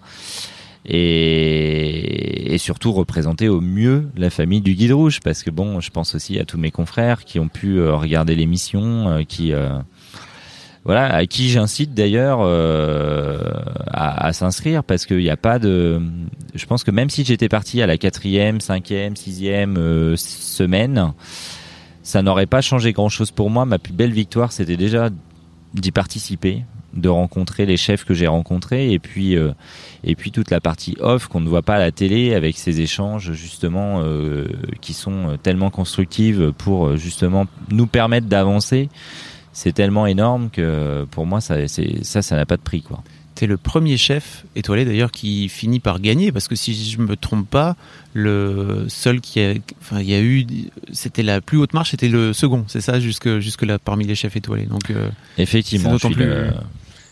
et, 0.86 2.54
et, 2.54 2.58
surtout 2.60 2.94
représenter 2.94 3.50
au 3.50 3.60
mieux 3.60 4.10
la 4.16 4.30
famille 4.30 4.62
du 4.62 4.76
guide 4.76 4.92
rouge 4.92 5.20
parce 5.24 5.42
que 5.42 5.50
bon, 5.50 5.82
je 5.82 5.90
pense 5.90 6.14
aussi 6.14 6.38
à 6.40 6.46
tous 6.46 6.60
mes 6.60 6.70
confrères 6.70 7.26
qui 7.26 7.40
ont 7.40 7.48
pu 7.48 7.80
euh, 7.80 7.96
regarder 7.96 8.36
l'émission, 8.36 9.26
qui 9.28 9.54
voilà, 10.86 11.14
à 11.14 11.26
qui 11.26 11.50
j'incite 11.50 11.94
d'ailleurs 11.94 12.42
à, 12.42 14.26
à 14.26 14.32
s'inscrire 14.32 14.84
parce 14.84 15.06
qu'il 15.06 15.18
n'y 15.18 15.30
a 15.30 15.36
pas 15.36 15.60
de. 15.60 16.00
Je 16.54 16.66
pense 16.66 16.86
que 16.86 16.92
même 16.92 17.10
si 17.10 17.26
j'étais 17.26 17.50
parti 17.50 17.82
à 17.82 17.88
la 17.88 17.98
quatrième, 17.98 18.62
cinquième, 18.62 19.18
sixième 19.18 20.16
semaine, 20.16 21.14
ça 22.08 22.22
n'aurait 22.22 22.46
pas 22.46 22.62
changé 22.62 22.94
grand-chose 22.94 23.32
pour 23.32 23.50
moi. 23.50 23.66
Ma 23.66 23.80
plus 23.80 23.92
belle 23.92 24.14
victoire, 24.14 24.54
c'était 24.54 24.78
déjà 24.78 25.10
d'y 25.74 25.92
participer, 25.92 26.64
de 26.94 27.10
rencontrer 27.10 27.66
les 27.66 27.76
chefs 27.76 28.06
que 28.06 28.14
j'ai 28.14 28.28
rencontrés, 28.28 28.94
et 28.94 28.98
puis 28.98 29.36
euh, 29.36 29.52
et 30.06 30.16
puis 30.16 30.32
toute 30.32 30.50
la 30.50 30.62
partie 30.62 30.96
off 31.02 31.28
qu'on 31.28 31.42
ne 31.42 31.50
voit 31.50 31.64
pas 31.64 31.76
à 31.76 31.80
la 31.80 31.92
télé 31.92 32.34
avec 32.34 32.58
ces 32.58 32.80
échanges 32.80 33.34
justement 33.34 34.04
euh, 34.06 34.48
qui 34.80 34.94
sont 34.94 35.38
tellement 35.44 35.70
constructives 35.70 36.54
pour 36.58 36.96
justement 36.96 37.46
nous 37.72 37.88
permettre 37.88 38.28
d'avancer. 38.28 38.88
C'est 39.52 39.74
tellement 39.74 40.08
énorme 40.08 40.50
que 40.50 41.06
pour 41.12 41.26
moi 41.26 41.42
ça 41.42 41.68
ça 41.68 42.22
ça 42.22 42.36
n'a 42.38 42.46
pas 42.46 42.56
de 42.56 42.62
prix 42.62 42.84
quoi. 42.84 43.04
T'es 43.38 43.46
le 43.46 43.58
premier 43.58 43.98
chef 43.98 44.46
étoilé 44.56 44.84
d'ailleurs 44.84 45.12
qui 45.12 45.48
finit 45.48 45.80
par 45.80 46.00
gagner 46.00 46.32
parce 46.32 46.48
que 46.48 46.56
si 46.56 46.74
je 46.74 46.98
me 46.98 47.16
trompe 47.16 47.48
pas, 47.48 47.76
le 48.16 48.86
seul 48.88 49.22
qui 49.22 49.40
a, 49.40 49.54
enfin 49.80 50.00
il 50.02 50.10
y 50.10 50.16
a 50.16 50.20
eu, 50.20 50.48
c'était 50.92 51.22
la 51.22 51.40
plus 51.40 51.60
haute 51.60 51.76
marche, 51.76 51.92
c'était 51.92 52.08
le 52.08 52.34
second, 52.34 52.66
c'est 52.68 52.82
ça 52.82 53.00
jusque 53.00 53.38
jusque 53.38 53.62
là 53.62 53.78
parmi 53.78 54.08
les 54.08 54.16
chefs 54.16 54.36
étoilés. 54.36 54.66
Donc 54.66 54.90
euh, 54.90 55.12
effectivement, 55.38 56.00
je 56.00 56.08
suis 56.08 56.16
plus... 56.16 56.26
le, 56.26 56.50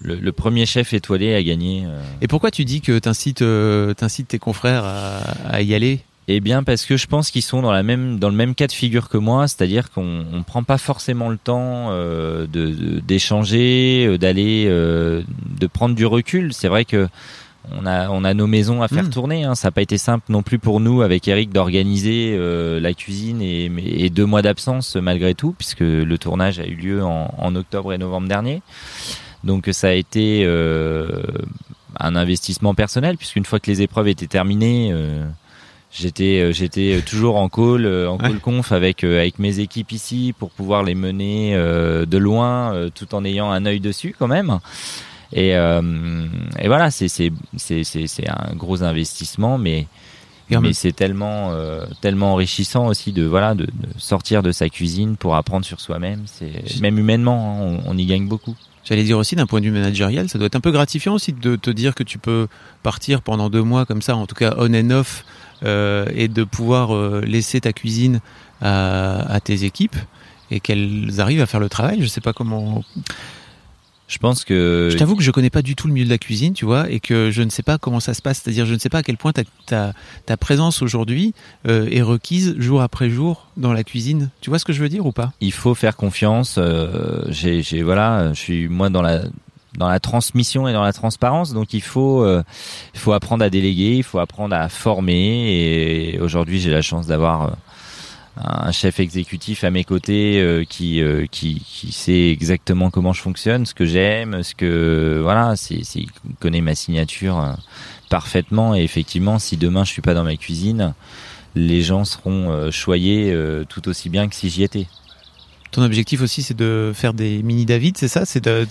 le, 0.02 0.16
le, 0.16 0.32
premier 0.32 0.66
chef 0.66 0.94
étoilé 0.94 1.36
à 1.36 1.44
gagner. 1.44 1.84
Euh... 1.86 2.02
Et 2.22 2.28
pourquoi 2.28 2.50
tu 2.50 2.66
dis 2.66 2.82
que 2.82 2.98
t'incites 2.98 3.44
euh, 3.44 3.94
t'incites 3.94 4.30
tes 4.30 4.40
confrères 4.40 4.84
à, 4.84 5.18
à 5.48 5.62
y 5.62 5.76
aller? 5.76 6.00
Eh 6.28 6.40
bien, 6.40 6.64
parce 6.64 6.86
que 6.86 6.98
je 6.98 7.06
pense 7.06 7.30
qu'ils 7.30 7.44
sont 7.44 7.62
dans 7.62 7.72
la 7.72 7.84
même 7.84 8.18
dans 8.18 8.30
le 8.30 8.36
même 8.36 8.56
cas 8.56 8.66
de 8.66 8.72
figure 8.72 9.10
que 9.10 9.18
moi, 9.18 9.48
c'est-à-dire 9.48 9.92
qu'on 9.92 10.26
on 10.34 10.42
prend 10.42 10.64
pas 10.64 10.80
forcément 10.80 11.30
le 11.30 11.38
temps 11.38 11.90
euh, 11.92 12.48
de 12.48 13.00
d'échanger, 13.00 14.08
euh, 14.08 14.18
d'aller, 14.18 14.66
euh, 14.68 15.22
de 15.60 15.68
prendre 15.68 15.94
du 15.94 16.06
recul. 16.06 16.52
C'est 16.52 16.68
vrai 16.68 16.84
que 16.84 17.08
on 17.72 17.86
a 17.86 18.10
on 18.10 18.24
a 18.24 18.34
nos 18.34 18.48
maisons 18.48 18.82
à 18.82 18.88
faire 18.88 19.04
mmh. 19.04 19.10
tourner. 19.12 19.44
Hein. 19.44 19.54
Ça 19.54 19.68
n'a 19.68 19.72
pas 19.72 19.84
été 19.84 20.00
simple 20.00 20.26
non 20.30 20.42
plus 20.42 20.58
pour 20.58 20.80
nous 20.80 21.04
avec 21.04 21.28
Eric 21.28 21.52
d'organiser 21.52 22.36
euh, 22.36 22.80
la 22.80 22.96
cuisine 22.96 23.40
et, 23.44 23.72
et 23.86 24.10
deux 24.10 24.26
mois 24.26 24.42
d'absence 24.42 24.96
malgré 24.96 25.36
tout, 25.36 25.54
puisque 25.56 25.82
le 25.82 26.18
tournage 26.18 26.60
a 26.60 26.66
eu 26.66 26.76
lieu 26.76 27.04
en, 27.04 27.32
en 27.38 27.56
octobre 27.56 27.94
et 27.94 28.00
novembre 28.00 28.28
dernier. 28.28 28.64
Donc 29.44 29.70
ça 29.74 29.90
a 29.90 29.94
été 29.94 30.44
un 32.00 32.16
investissement 32.16 32.74
personnel, 32.74 33.16
puisqu'une 33.16 33.46
fois 33.46 33.60
que 33.60 33.70
les 33.70 33.84
épreuves 33.84 34.08
étaient 34.08 34.26
terminées 34.26 34.92
J'étais 35.98 36.42
euh, 36.42 36.52
j'étais 36.52 37.02
toujours 37.06 37.38
en 37.38 37.48
call 37.48 37.86
euh, 37.86 38.10
en 38.10 38.18
call 38.18 38.40
conf 38.40 38.74
avec 38.74 39.06
euh, 39.06 39.20
avec 39.20 39.40
mes 39.40 39.60
équipes 39.60 39.94
ici 39.94 40.34
pour 40.38 40.50
pouvoir 40.52 40.84
les 40.84 40.94
mener 40.94 41.56
de 41.56 42.18
loin 42.18 42.90
tout 42.94 43.16
en 43.16 43.24
ayant 43.24 43.50
un 43.52 43.66
œil 43.66 43.80
dessus 43.80 44.14
quand 44.18 44.28
même. 44.28 44.60
Et, 45.32 45.50
et 45.52 46.68
voilà, 46.68 46.92
c'est 46.92 47.08
c'est 47.08 47.32
c'est 47.58 48.30
un 48.30 48.56
gros 48.56 48.84
investissement, 48.84 49.58
mais 49.58 49.88
mais 50.50 50.74
c'est 50.74 50.92
tellement 50.92 51.52
tellement 52.02 52.34
enrichissant 52.34 52.88
aussi 52.88 53.14
de 53.14 53.24
voilà 53.24 53.56
de, 53.56 53.66
de, 53.66 53.88
sortir 53.98 54.44
de 54.44 54.52
sa 54.52 54.70
cuisine 54.70 55.16
pour 55.16 55.36
apprendre 55.36 55.66
sur 55.66 55.80
soi-même. 55.80 56.24
C'est 56.26 56.82
même 56.82 56.98
humainement, 57.00 57.58
hein, 57.62 57.82
on, 57.86 57.92
on, 57.92 57.98
y 57.98 58.06
gagne 58.06 58.28
beaucoup. 58.28 58.56
J'allais 58.84 59.04
dire 59.04 59.18
aussi 59.18 59.36
d'un 59.36 59.48
point 59.48 59.62
de 59.62 59.66
vue 59.66 59.72
managérial, 59.72 60.30
ça 60.30 60.38
doit 60.38 60.46
être 60.46 60.56
un 60.56 60.62
peu 60.62 60.72
gratifiant 60.72 61.16
aussi 61.16 61.34
de 61.34 61.56
te 61.56 61.72
dire 61.72 61.96
que 61.96 62.04
tu 62.04 62.20
peux 62.20 62.48
partir 62.84 63.24
pendant 63.24 63.50
deux 63.50 63.64
mois 63.64 63.86
comme 63.86 64.04
ça, 64.04 64.16
en 64.16 64.28
tout 64.28 64.36
cas 64.36 64.54
on 64.60 64.72
and 64.76 64.92
off, 64.92 65.26
euh, 65.26 65.45
et 65.64 66.28
de 66.28 66.44
pouvoir 66.44 66.96
euh, 66.96 67.22
laisser 67.26 67.62
ta 67.62 67.74
cuisine 67.74 68.20
à, 68.62 69.32
à 69.32 69.40
tes 69.40 69.64
équipes 69.64 69.96
et 70.52 70.60
qu'elles 70.60 71.20
arrivent 71.20 71.42
à 71.42 71.46
faire 71.46 71.60
le 71.60 71.70
travail. 71.70 72.02
Je 72.02 72.08
sais 72.08 72.22
pas 72.22 72.34
comment. 72.34 72.84
Je 74.08 74.20
pense 74.20 74.46
que. 74.46 74.90
Je 74.92 74.98
t'avoue 74.98 75.16
que 75.16 75.24
je 75.24 75.32
connais 75.32 75.50
pas 75.50 75.64
du 75.64 75.76
tout 75.76 75.88
le 75.88 75.94
milieu 75.94 76.06
de 76.06 76.12
la 76.12 76.20
cuisine, 76.20 76.54
tu 76.54 76.66
vois, 76.66 76.90
et 76.92 77.00
que 77.00 77.32
je 77.32 77.42
ne 77.42 77.50
sais 77.50 77.64
pas 77.64 77.80
comment 77.80 78.00
ça 78.00 78.14
se 78.14 78.22
passe. 78.22 78.42
C'est-à-dire, 78.44 78.68
je 78.68 78.74
ne 78.76 78.80
sais 78.80 78.90
pas 78.90 79.00
à 79.00 79.04
quel 79.04 79.18
point 79.18 79.32
ta, 79.32 79.42
ta, 79.66 79.94
ta 80.28 80.38
présence 80.38 80.84
aujourd'hui 80.84 81.34
euh, 81.68 81.88
est 81.90 82.04
requise 82.04 82.56
jour 82.60 82.84
après 82.84 83.10
jour 83.10 83.48
dans 83.58 83.74
la 83.74 83.84
cuisine. 83.84 84.30
Tu 84.42 84.52
vois 84.52 84.60
ce 84.60 84.66
que 84.66 84.74
je 84.74 84.82
veux 84.82 84.90
dire 84.90 85.08
ou 85.08 85.12
pas? 85.12 85.34
Il 85.42 85.54
faut 85.54 85.74
faire 85.74 85.96
confiance. 85.96 86.58
Euh, 86.60 87.24
j'ai, 87.30 87.82
voilà, 87.82 88.32
je 88.34 88.40
suis 88.40 88.68
moi 88.68 88.92
dans 88.92 89.02
la 89.02 89.24
dans 89.78 89.90
la 89.90 90.00
transmission 90.00 90.68
et 90.68 90.74
dans 90.74 90.84
la 90.84 90.94
transparence. 90.94 91.54
Donc 91.54 91.74
il 91.74 91.82
faut 91.82 92.24
euh, 92.24 92.44
il 92.94 93.00
faut 93.00 93.14
apprendre 93.14 93.44
à 93.44 93.50
déléguer, 93.50 93.98
il 93.98 94.04
faut 94.04 94.20
apprendre 94.20 94.56
à 94.56 94.70
former. 94.70 96.14
Et 96.14 96.20
aujourd'hui, 96.20 96.60
j'ai 96.60 96.72
la 96.72 96.82
chance 96.82 97.08
d'avoir 97.08 97.44
euh, 97.44 97.52
un 98.38 98.72
chef 98.72 99.00
exécutif 99.00 99.64
à 99.64 99.72
mes 99.72 99.84
côtés 99.84 100.42
euh, 100.42 100.64
qui, 100.64 101.02
qui, 101.32 101.62
qui 101.66 101.92
sait 101.92 102.30
exactement 102.30 102.90
comment 102.90 103.14
je 103.14 103.22
fonctionne, 103.22 103.66
ce 103.66 103.74
que 103.74 103.86
j'aime, 103.86 104.44
ce 104.44 104.56
que 104.56 105.20
voilà, 105.22 105.56
c'est 105.56 105.82
il 105.96 106.10
connaît 106.40 106.62
ma 106.62 106.76
signature 106.76 107.56
parfaitement 108.10 108.76
et 108.76 108.84
effectivement 108.84 109.40
si 109.40 109.58
demain 109.58 109.84
je 109.84 109.92
suis 109.92 110.02
pas 110.02 110.14
dans 110.14 110.24
ma 110.24 110.36
cuisine, 110.36 110.94
les 111.56 111.82
gens 111.82 112.04
seront 112.04 112.70
choyés 112.72 113.34
tout 113.70 113.88
aussi 113.88 114.10
bien 114.10 114.28
que 114.28 114.36
si 114.36 114.50
j'y 114.50 114.64
étais. 114.64 114.88
Ton 115.76 115.84
objectif 115.84 116.22
aussi, 116.22 116.42
c'est 116.42 116.56
de 116.56 116.92
faire 116.96 117.14
des 117.14 117.44
mini 117.44 117.66
David, 117.66 117.98
c'est 117.98 118.08
ça? 118.08 118.26
C'est 118.26 118.46
de, 118.46 118.66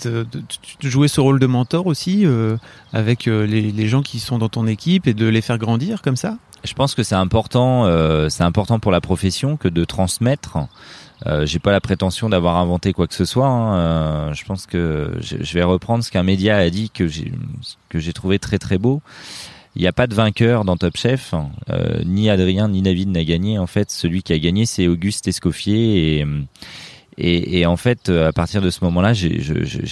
jouer 0.81 1.07
ce 1.07 1.21
rôle 1.21 1.39
de 1.39 1.45
mentor 1.45 1.85
aussi 1.85 2.25
euh, 2.25 2.57
avec 2.93 3.25
les, 3.27 3.71
les, 3.71 3.87
gens 3.87 4.01
qui 4.01 4.19
sont 4.19 4.39
dans 4.39 4.49
ton 4.49 4.65
équipe 4.65 5.05
et 5.05 5.13
de 5.13 5.27
les 5.27 5.41
faire 5.41 5.59
grandir 5.59 6.01
comme 6.01 6.15
ça? 6.15 6.37
Je 6.63 6.73
pense 6.73 6.95
que 6.95 7.03
c'est 7.03 7.15
important, 7.15 7.85
euh, 7.85 8.27
c'est 8.29 8.43
important 8.43 8.79
pour 8.79 8.91
la 8.91 9.01
profession 9.01 9.55
que 9.55 9.67
de 9.67 9.85
transmettre. 9.85 10.57
Euh, 11.27 11.45
j'ai 11.45 11.59
pas 11.59 11.71
la 11.71 11.79
prétention 11.79 12.29
d'avoir 12.29 12.57
inventé 12.57 12.93
quoi 12.93 13.07
que 13.07 13.13
ce 13.13 13.25
soit. 13.25 13.47
Hein. 13.47 13.77
Euh, 13.77 14.33
je 14.33 14.43
pense 14.45 14.65
que 14.65 15.13
je, 15.19 15.53
vais 15.53 15.63
reprendre 15.63 16.03
ce 16.03 16.11
qu'un 16.11 16.23
média 16.23 16.57
a 16.57 16.69
dit 16.69 16.89
que 16.89 17.07
j'ai 17.07 17.31
que 17.89 17.99
j'ai 17.99 18.13
trouvé 18.13 18.39
très 18.39 18.57
très 18.57 18.77
beau. 18.77 19.01
Il 19.75 19.81
n'y 19.81 19.87
a 19.87 19.93
pas 19.93 20.07
de 20.07 20.15
vainqueur 20.15 20.65
dans 20.65 20.77
Top 20.77 20.95
Chef. 20.95 21.33
Euh, 21.69 22.01
ni 22.05 22.29
Adrien 22.29 22.69
ni 22.69 22.81
David 22.81 23.09
n'a 23.09 23.23
gagné. 23.23 23.59
En 23.59 23.67
fait, 23.67 23.91
celui 23.91 24.23
qui 24.23 24.33
a 24.33 24.39
gagné, 24.39 24.65
c'est 24.65 24.87
Auguste 24.87 25.27
Escoffier. 25.27 26.19
Et, 26.19 26.25
et, 27.17 27.59
et, 27.59 27.65
en 27.65 27.77
fait, 27.77 28.09
à 28.09 28.33
partir 28.33 28.61
de 28.61 28.69
ce 28.69 28.83
moment-là, 28.83 29.13
j'ai 29.13 29.39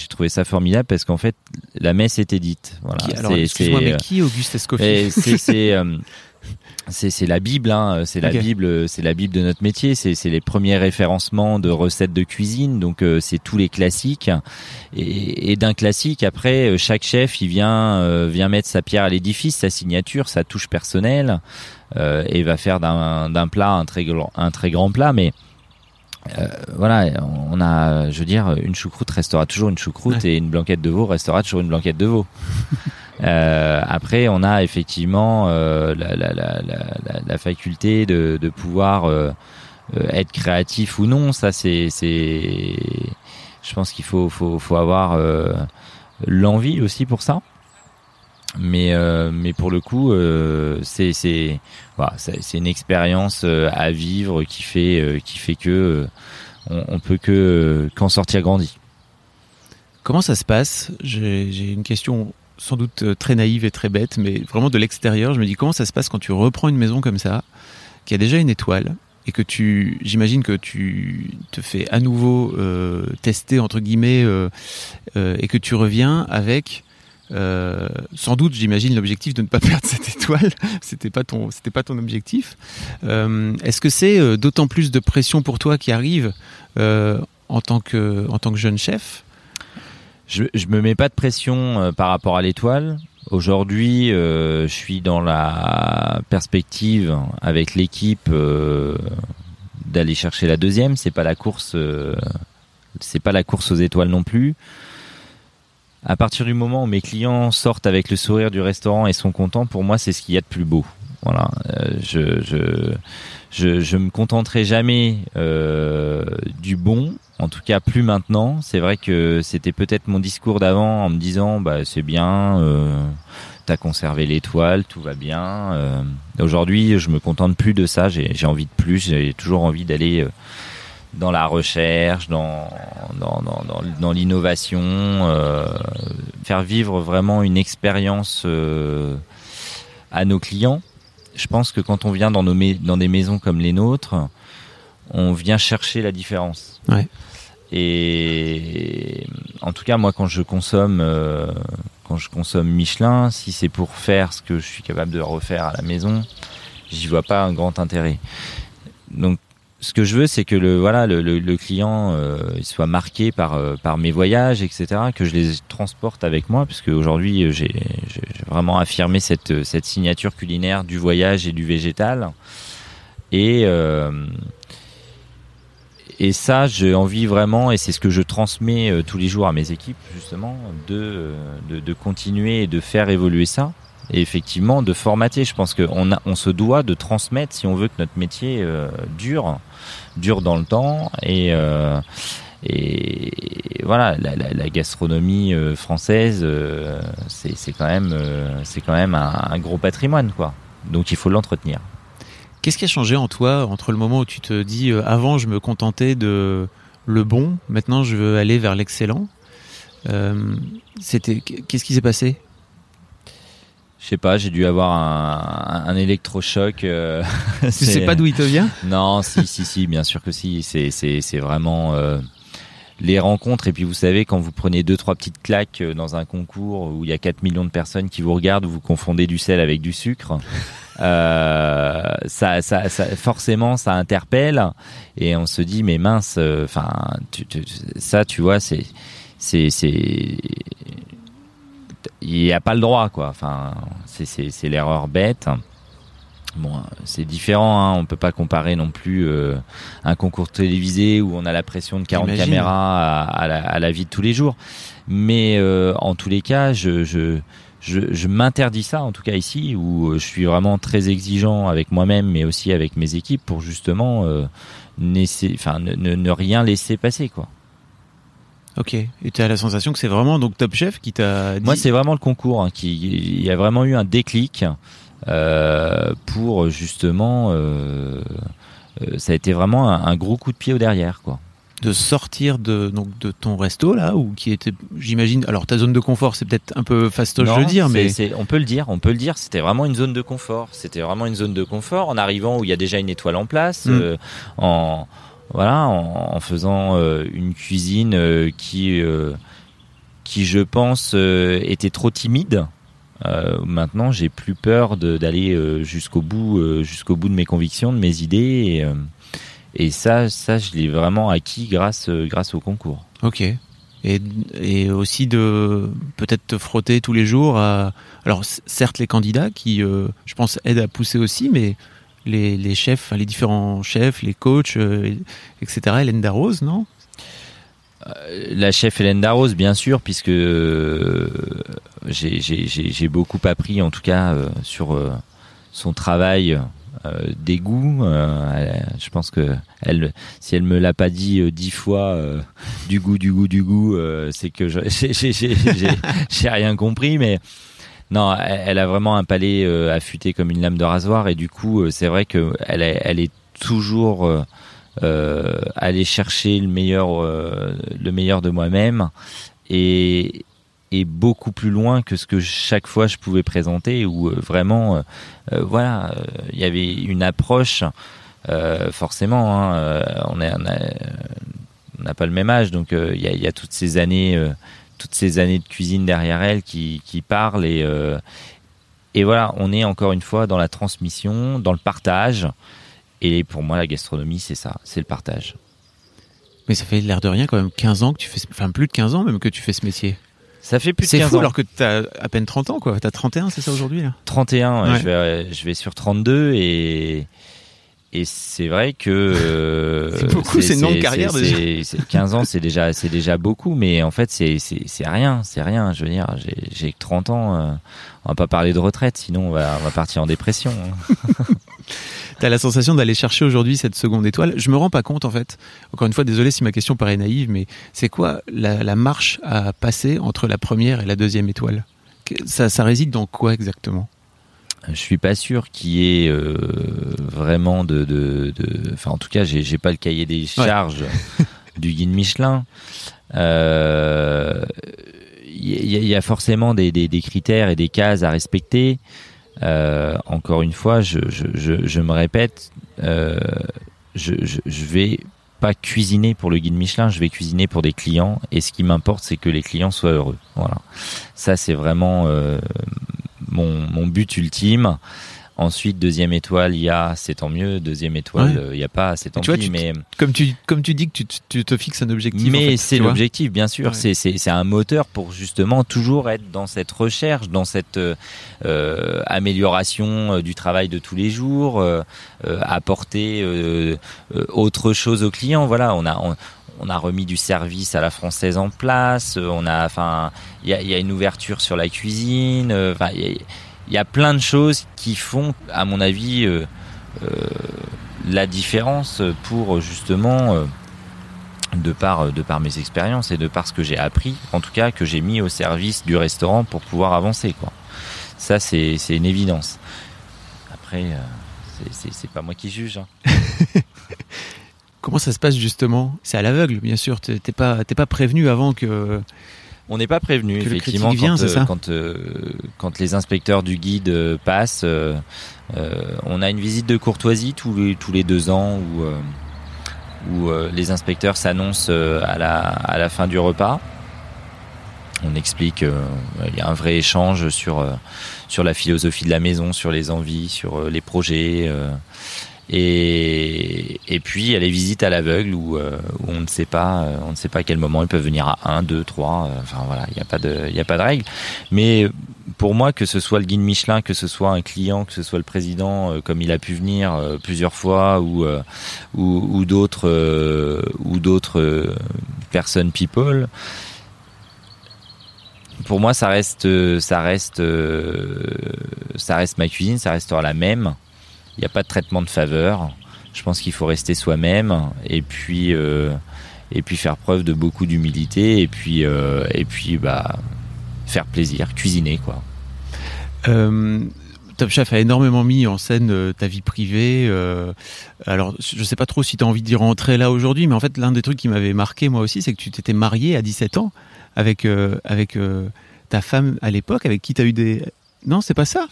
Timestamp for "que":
55.56-56.06, 57.18-57.90, 69.32-69.42, 70.42-70.52, 75.48-75.58, 83.80-83.88, 87.80-88.26, 88.52-88.58, 118.98-119.40, 141.72-141.80, 154.42-154.58, 159.92-160.02, 160.46-160.56, 165.14-165.26, 178.00-178.08, 187.88-187.94, 220.22-220.30, 269.92-269.98, 339.30-339.54, 344.50-344.68, 352.26-352.52, 362.02-362.14, 362.24-362.38, 388.12-388.18, 389.38-389.48, 391.54-391.62, 398.92-399.10, 449.36-449.48, 461.08-461.12, 493.72-493.82, 494.90-495.04, 508.72-509.20, 542.92-543.04, 544.00-544.14, 545.04-545.12, 582.52-582.62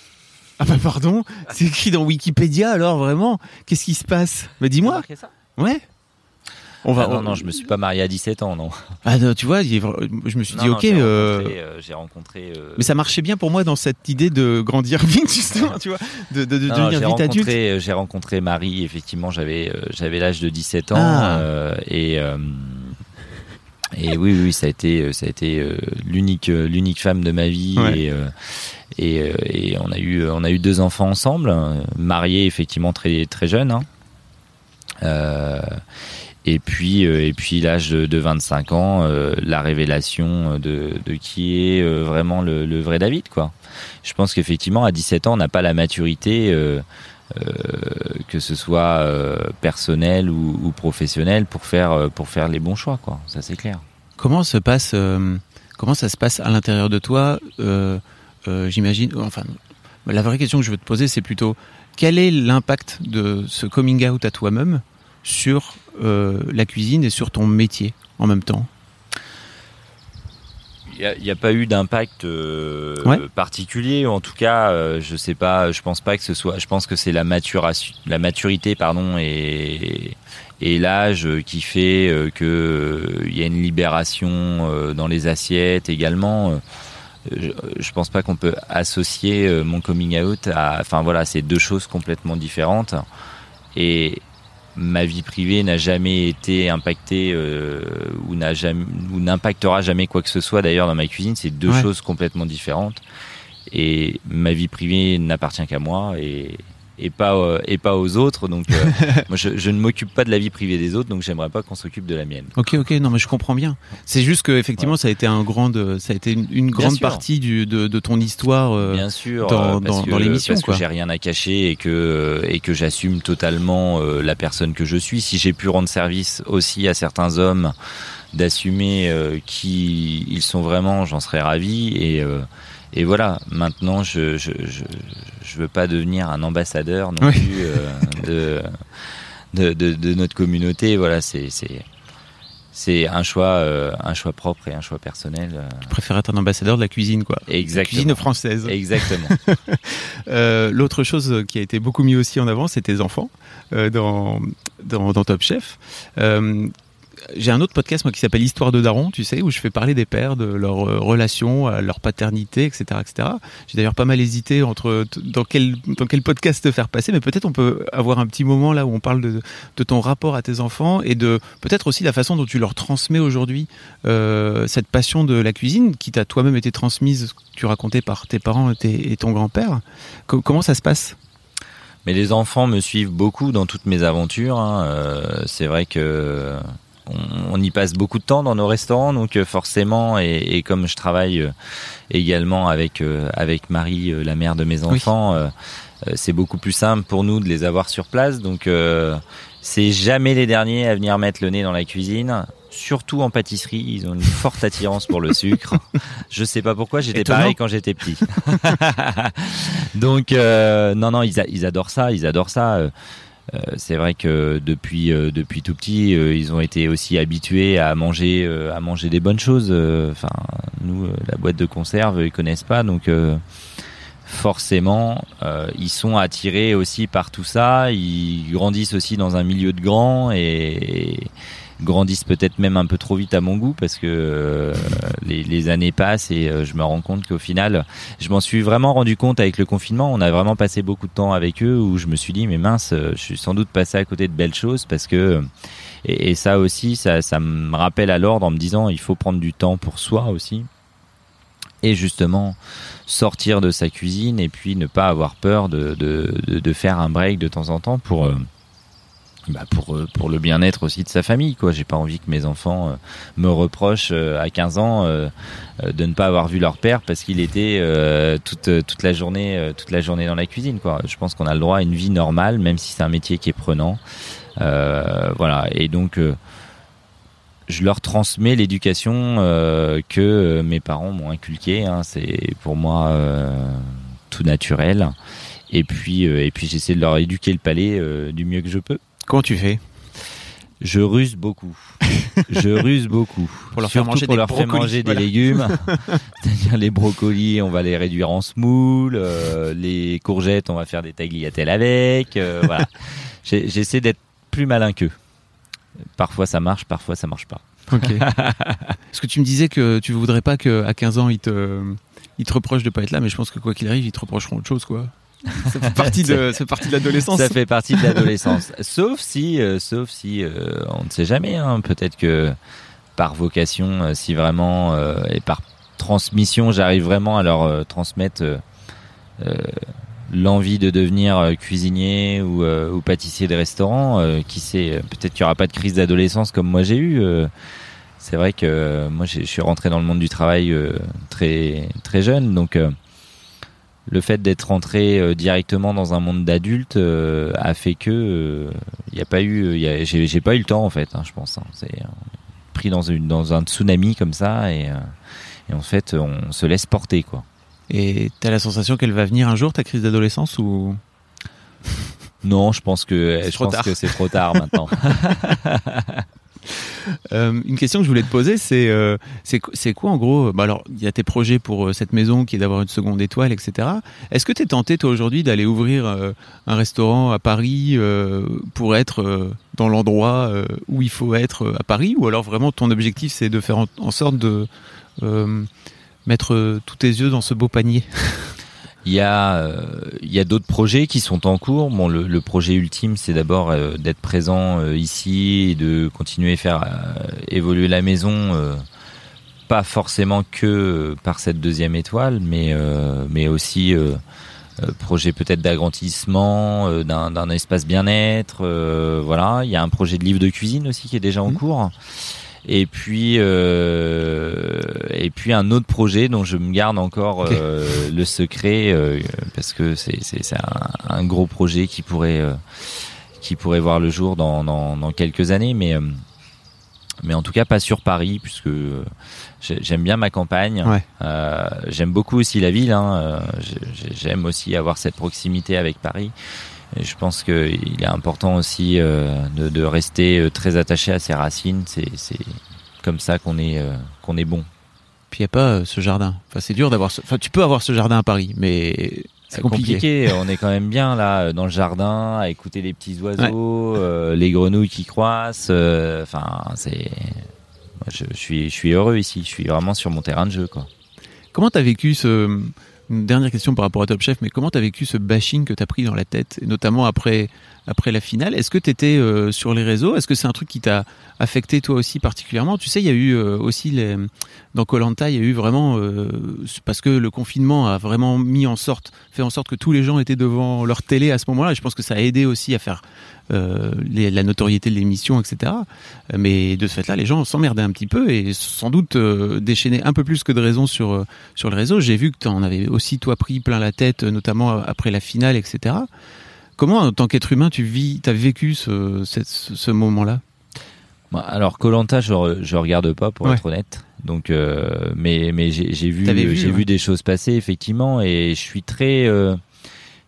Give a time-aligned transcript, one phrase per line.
[0.62, 3.40] Ah bah pardon, c'est écrit dans Wikipédia alors vraiment?
[3.66, 4.48] Qu'est-ce qui se passe?
[4.60, 5.02] Mais dis-moi.
[5.58, 5.80] Ouais.
[6.84, 8.70] On va, ah non, non, je me suis pas marié à 17 ans, non.
[9.04, 10.80] Ah tu vois, je me suis dit, ok.
[10.82, 12.52] J'ai euh, rencontré.
[12.56, 15.78] Euh, euh, Mais ça marchait bien pour moi dans cette idée de grandir vite, justement,
[15.80, 15.98] tu vois,
[16.32, 17.48] de, de, de devenir vite adulte.
[17.80, 21.74] J'ai rencontré Marie, effectivement, j'avais j'avais l'âge de 17 ans ah.
[21.86, 22.20] et.
[23.96, 25.64] Et oui, oui, ça a été, ça a été
[26.06, 27.76] l'unique, l'unique femme de ma vie
[28.98, 31.54] et, euh, et, on a eu on a eu deux enfants ensemble,
[31.96, 33.72] mariés effectivement très très jeunes.
[33.72, 33.82] Hein.
[35.02, 35.60] Euh,
[36.44, 39.08] et puis euh, et puis l'âge de, 25 ans,
[39.42, 43.52] la révélation de, de qui est vraiment le, vrai David quoi.
[44.02, 46.54] Je pense qu'effectivement à 17 ans on n'a pas la maturité.
[48.28, 49.06] Que ce soit
[49.60, 53.78] personnel ou, professionnel pour faire pour faire les bons choix quoi ça c'est clair
[54.16, 54.94] comment se passe
[55.78, 57.38] comment ça se passe à l'intérieur de toi
[58.48, 59.12] euh, j'imagine.
[59.16, 59.44] Enfin,
[60.06, 61.56] la vraie question que je veux te poser, c'est plutôt
[61.96, 64.80] quel est l'impact de ce coming out à toi-même
[65.22, 68.66] sur euh, la cuisine et sur ton métier en même temps?
[71.22, 74.06] N'y a, pas eu d'impact euh, particulier.
[74.06, 75.72] En tout cas, je sais pas.
[75.72, 76.58] Je pense pas que ce soit.
[76.58, 80.16] Je pense que c'est la maturation, la maturité, pardon, et,
[80.60, 86.60] et l'âge qui fait que il y a une libération dans les assiettes également
[87.30, 91.58] je, pense pas qu'on peut associer euh, mon coming out à, enfin voilà, c'est deux
[91.58, 92.94] choses complètement différentes.
[93.76, 94.20] Et
[94.76, 97.82] ma vie privée n'a jamais été impactée euh,
[98.26, 101.36] ou n'a jamais ou n'impactera jamais quoi que ce soit d'ailleurs dans ma cuisine.
[101.36, 102.96] C'est deux choses complètement différentes.
[103.72, 106.56] Et ma vie privée n'appartient qu'à moi et,
[107.02, 108.48] et pas euh, et pas aux autres.
[108.48, 108.74] Donc euh,
[109.28, 111.62] moi je, je ne m'occupe pas de la vie privée des autres, donc j'aimerais pas
[111.62, 112.44] qu'on s'occupe de la mienne.
[112.56, 113.76] Ok ok non mais je comprends bien.
[114.06, 117.40] C'est juste que effectivement ça a été un grand ça a été une, grande partie
[117.40, 118.72] du, de, de, ton histoire.
[118.72, 122.42] Euh, bien sûr dans, dans, dans l'émission parce que j'ai rien à cacher et que
[122.48, 125.20] et que j'assume totalement la personne que je suis.
[125.20, 127.72] Si j'ai pu rendre service aussi à certains hommes
[128.32, 129.12] d'assumer
[129.44, 132.24] qui ils sont vraiment, j'en serais ravi et
[132.94, 134.84] et voilà, maintenant, je, je, je,
[135.44, 137.64] je, veux pas devenir un ambassadeur non plus
[138.28, 138.62] euh,
[139.54, 140.96] de, de, de, notre communauté.
[140.96, 141.48] Voilà, c'est,
[143.08, 145.50] un choix, euh, un choix propre et un choix personnel.
[145.54, 145.68] Euh.
[145.80, 147.38] Tu préfères être un ambassadeur de la cuisine, quoi.
[147.48, 147.82] Exactement.
[147.82, 148.66] La cuisine française.
[148.68, 149.28] Exactement.
[150.72, 153.30] L'autre chose qui a été beaucoup mis aussi en avant, c'est tes enfants
[153.70, 154.40] dans,
[154.82, 155.78] dans, dans Top Chef
[157.36, 159.70] j'ai un autre podcast moi qui s'appelle Histoire de Daron, tu sais, où je fais
[159.70, 163.28] parler des pères, de leur euh, relation, leur paternité, etc., etc.
[163.66, 167.20] J'ai d'ailleurs pas mal hésité entre dans quel dans quel podcast te faire passer, mais
[167.20, 169.40] peut-être on peut avoir un petit moment là où on parle de,
[169.76, 172.74] de ton rapport à tes enfants et de peut-être aussi la façon dont tu leur
[172.74, 173.66] transmets aujourd'hui
[174.04, 178.38] euh, cette passion de la cuisine qui t'a toi-même été transmise, tu racontais par tes
[178.38, 179.80] parents et, ton grand-père.
[180.26, 181.16] comment ça se passe?
[182.06, 184.58] Mais les enfants me suivent beaucoup dans toutes mes aventures.
[184.58, 184.84] Hein.
[184.84, 186.58] Euh, c'est vrai que
[187.08, 190.96] on, y passe beaucoup de temps dans nos restaurants, donc euh, forcément, et, comme je
[190.96, 191.50] travaille euh,
[192.10, 195.50] également avec euh, avec Marie, la mère de mes enfants,
[196.14, 198.40] c'est beaucoup plus simple pour nous de les avoir sur place.
[198.40, 198.68] Donc
[199.60, 203.84] c'est jamais les derniers à venir mettre le nez dans la cuisine, surtout en pâtisserie.
[203.86, 205.76] Ils ont une forte attirance pour le sucre.
[206.30, 208.16] Je sais pas pourquoi, j'étais pareil quand j'étais petit.
[209.94, 212.80] Donc non non, ils, ils adorent ça, ils adorent ça.
[213.54, 217.78] Euh, c'est vrai que depuis euh, depuis tout petit, euh, ils ont été aussi habitués
[217.78, 219.70] à manger à manger des bonnes choses.
[220.10, 220.30] Enfin,
[220.82, 223.10] nous, la boîte de conserve, ils connaissent pas, donc
[224.24, 225.24] forcément,
[225.78, 227.90] ils sont attirés aussi par tout ça.
[227.92, 231.18] Ils grandissent aussi dans un milieu de grands et,
[231.82, 234.74] grandissent peut-être même un peu trop vite à mon goût parce que euh,
[235.26, 237.84] les, années passent et euh, je me rends compte qu'au final,
[238.18, 240.12] je m'en suis vraiment rendu compte avec le confinement.
[240.12, 242.58] On a vraiment passé beaucoup de temps avec eux où je me suis dit mais
[242.58, 245.42] mince, je suis sans doute passé à côté de belles choses parce que
[246.04, 249.38] et, ça aussi, ça, ça me rappelle à l'ordre en me disant il faut prendre
[249.38, 250.64] du temps pour soi aussi
[251.82, 252.54] et justement
[253.06, 257.08] sortir de sa cuisine et puis ne pas avoir peur de, de, de, faire un
[257.08, 258.36] break de temps en temps pour euh,
[259.48, 262.30] bah pour euh, pour le bien-être aussi de sa famille quoi j'ai pas envie que
[262.30, 262.92] mes enfants euh,
[263.36, 267.82] me reprochent à 15 ans de ne pas avoir vu leur père parce qu'il était
[268.44, 271.54] toute toute la journée toute la journée dans la cuisine quoi je pense qu'on a
[271.54, 273.98] le droit à une vie normale même si c'est un métier qui est prenant
[274.56, 276.18] voilà et donc
[277.68, 281.84] je leur transmets l'éducation euh, que euh, mes parents m'ont inculqué.
[281.84, 282.02] Hein.
[282.02, 283.50] C'est pour moi euh,
[284.30, 285.10] tout naturel.
[285.70, 287.98] Et puis, et puis j'essaie de leur éduquer le palais
[288.30, 288.98] du mieux que je peux.
[289.32, 289.80] Comment tu fais?
[290.82, 291.74] Je ruse beaucoup.
[292.50, 293.50] je ruse beaucoup.
[293.72, 295.66] Pour leur faire manger, pour des, leur faire manger des légumes.
[296.42, 299.18] C'est-à-dire les brocolis, on va les réduire en semoule.
[299.74, 302.38] les courgettes, on va faire des tagliatelles avec.
[302.64, 302.86] voilà.
[303.42, 304.20] J'essaie d'être
[304.50, 305.10] plus malin qu'eux.
[306.18, 307.62] Parfois ça marche, parfois ça marche pas.
[307.90, 308.10] Ok.
[308.10, 311.80] Est-ce que tu me disais que tu voudrais pas qu'à 15 ans, ils te,
[312.36, 314.12] ils te reprochent de pas être là, mais je pense que quoi qu'il arrive, ils
[314.12, 315.06] te reprocheront autre chose, quoi.
[315.44, 317.38] Ça fait partie de, partie de l'adolescence.
[317.38, 318.72] Ça fait partie de l'adolescence.
[318.80, 320.50] sauf si, euh, sauf si, euh,
[320.88, 321.56] on ne sait jamais.
[321.56, 321.80] Hein.
[321.80, 322.52] Peut-être que
[323.16, 324.96] par vocation, euh, si vraiment
[325.28, 325.60] et par
[325.98, 328.42] transmission, j'arrive vraiment à leur transmettre
[330.32, 335.54] l'envie de devenir cuisinier ou, ou pâtissier de restaurant, qui sait, peut-être qu'il n'y aura
[335.54, 337.22] pas de crise d'adolescence comme moi j'ai eu.
[338.18, 340.74] c'est vrai que moi je suis rentré dans le monde du travail
[341.30, 342.76] très très jeune, donc
[344.10, 348.70] le fait d'être rentré directement dans un monde d'adultes a fait que
[349.12, 351.58] il n'y a pas eu, j'ai pas eu le temps en fait, hein, je pense.
[351.58, 351.64] Hein.
[351.72, 352.02] c'est
[352.74, 354.90] pris dans une dans un tsunami comme ça et,
[355.68, 357.44] et en fait on se laisse porter quoi.
[357.90, 360.96] Et t'as la sensation qu'elle va venir un jour, ta crise d'adolescence ou?
[362.44, 364.88] Non, je pense que je pense que c'est trop tard maintenant.
[367.32, 370.64] Euh, une question que je voulais te poser, c'est euh, c'est quoi en gros bah
[370.64, 373.20] Alors, il y a tes projets pour euh, cette maison qui est d'avoir une seconde
[373.20, 373.88] étoile, etc.
[374.30, 376.06] Est-ce que tu es tenté toi aujourd'hui d'aller ouvrir
[376.66, 377.96] un restaurant à Paris
[378.74, 380.52] pour être dans l'endroit
[380.88, 384.10] où il faut être à Paris, ou alors vraiment ton objectif c'est de faire en
[384.10, 384.66] sorte de
[386.26, 388.04] mettre tous tes yeux dans ce beau panier?
[389.04, 389.82] Il y a, euh,
[390.22, 391.90] il y a d'autres projets qui sont en cours.
[391.90, 396.84] Bon, le, projet ultime, c'est d'abord euh, d'être présent ici et de continuer à faire
[397.48, 398.52] évoluer la maison,
[399.68, 402.74] pas forcément que par cette deuxième étoile, mais
[403.28, 403.94] mais aussi
[404.98, 408.64] projet peut-être d'agrandissement d'un espace bien-être.
[409.24, 411.50] voilà, il y a un projet de livre de cuisine aussi qui est déjà en
[411.50, 411.54] mmh.
[411.54, 411.90] cours
[412.68, 418.24] et puis euh, et puis un autre projet dont je me garde encore euh, le
[418.24, 419.20] secret euh,
[419.54, 422.52] parce que c'est c'est un, un, gros projet qui pourrait euh,
[423.40, 425.74] qui pourrait voir le jour dans dans, dans quelques années.
[425.74, 425.96] Mais
[427.24, 428.70] mais en tout cas pas sur Paris puisque
[429.60, 430.84] j'aime bien ma campagne.
[430.84, 431.04] Ouais.
[431.88, 433.40] j'aime beaucoup aussi la ville hein,
[434.12, 436.30] j'aime aussi avoir cette proximité avec Paris
[436.96, 441.18] et je pense qu'il est important aussi euh, de, de, rester euh, très attaché à
[441.18, 441.84] ses racines.
[441.86, 442.38] C'est
[443.02, 444.64] comme ça qu'on est, euh, qu'on est bon.
[445.30, 446.34] Puis il n'y a pas ce jardin.
[446.48, 447.10] Enfin, c'est dur d'avoir.
[447.10, 447.22] Ce...
[447.22, 450.30] Enfin, tu peux avoir ce jardin à Paris, mais c'est compliqué.
[450.36, 453.96] On est quand même bien là dans le jardin à écouter les petits oiseaux,
[454.34, 455.70] les grenouilles qui croissent.
[455.70, 457.10] Enfin, c'est.
[458.10, 459.40] Je, je, suis, je suis heureux ici.
[459.42, 460.86] Je suis vraiment sur mon terrain de jeu, quoi.
[461.52, 462.60] Comment t'as vécu ce
[463.12, 465.66] une dernière question par rapport à Top Chef, mais comment tu as vécu ce bashing
[465.66, 467.50] que tu as pris dans la tête, et notamment après,
[467.86, 468.54] après la finale?
[468.54, 470.16] Est-ce que tu étais euh, sur les réseaux?
[470.16, 471.04] Est-ce que c'est un truc qui t'a
[471.38, 472.78] affecté toi aussi particulièrement?
[472.78, 473.94] Tu sais, il y a eu euh, aussi
[474.74, 476.28] dans Colanta, il y a eu vraiment euh,
[476.86, 480.02] parce que le confinement a vraiment mis en sorte, fait en sorte que tous les
[480.02, 481.74] gens étaient devant leur télé à ce moment-là.
[481.74, 483.02] Je pense que ça a aidé aussi à faire
[483.50, 485.72] euh, la notoriété de l'émission, etc.
[486.36, 490.02] Mais de ce fait-là, les gens s'emmerdaient un petit peu et sans doute euh, déchaînaient
[490.04, 492.00] un peu plus que de raison sur, euh, sur le réseau.
[492.00, 495.20] J'ai vu que tu en avais aussi, toi, pris plein la tête, notamment après la
[495.20, 495.96] finale, etc.
[496.76, 500.40] Comment, en tant qu'être humain, tu vis, as vécu ce, ce, moment-là?
[501.34, 504.04] Alors Colanta, je, je regarde pas pour être honnête.
[504.24, 504.52] Donc,
[505.16, 509.28] mais mais j'ai vu j'ai vu des choses passer effectivement et je suis très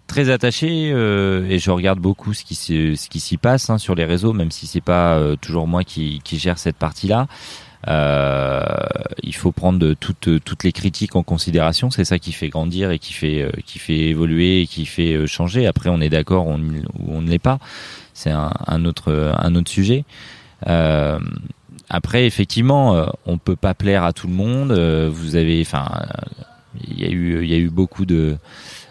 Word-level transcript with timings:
très 0.06 0.30
attaché 0.30 0.90
euh, 0.92 1.46
et 1.48 1.58
je 1.58 1.70
regarde 1.70 1.98
beaucoup 1.98 2.34
ce 2.34 2.44
qui 2.44 2.54
ce 2.54 3.08
qui 3.08 3.20
s'y 3.20 3.36
passe 3.36 3.70
hein, 3.70 3.78
sur 3.78 3.94
les 3.94 4.04
réseaux, 4.04 4.32
même 4.32 4.50
si 4.50 4.66
c'est 4.66 4.80
pas 4.80 5.14
euh, 5.14 5.36
toujours 5.36 5.66
moi 5.66 5.84
qui, 5.84 6.20
qui 6.24 6.38
gère 6.38 6.58
cette 6.58 6.76
partie-là. 6.76 7.26
Euh, 7.86 8.62
il 9.22 9.34
faut 9.34 9.52
prendre 9.52 9.92
toutes 9.94 10.42
toutes 10.44 10.64
les 10.64 10.72
critiques 10.72 11.16
en 11.16 11.22
considération. 11.22 11.90
C'est 11.90 12.04
ça 12.04 12.18
qui 12.18 12.32
fait 12.32 12.48
grandir 12.48 12.90
et 12.90 12.98
qui 12.98 13.12
fait 13.12 13.42
euh, 13.42 13.50
qui 13.66 13.78
fait 13.78 13.98
évoluer 14.08 14.62
et 14.62 14.66
qui 14.66 14.86
fait 14.86 15.14
euh, 15.14 15.26
changer. 15.26 15.66
Après, 15.66 15.90
on 15.90 16.00
est 16.00 16.08
d'accord 16.08 16.46
ou 16.46 16.58
on 17.08 17.20
ne 17.20 17.28
l'est 17.28 17.38
pas. 17.38 17.58
C'est 18.14 18.30
un, 18.30 18.52
un, 18.66 18.84
autre 18.84 19.34
un 19.36 19.54
autre 19.54 19.70
sujet. 19.70 20.04
Euh, 20.66 21.18
après, 21.90 22.26
effectivement, 22.26 23.06
on 23.26 23.36
peut 23.38 23.56
pas 23.56 23.74
plaire 23.74 24.04
à 24.04 24.12
tout 24.12 24.26
le 24.26 24.32
monde. 24.32 24.72
Vous 24.72 25.36
avez, 25.36 25.60
enfin, 25.60 25.86
il 26.88 26.98
y 26.98 27.04
a 27.04 27.10
eu 27.10 27.42
il 27.42 27.50
y 27.50 27.54
a 27.54 27.58
eu 27.58 27.68
beaucoup 27.68 28.06
de 28.06 28.38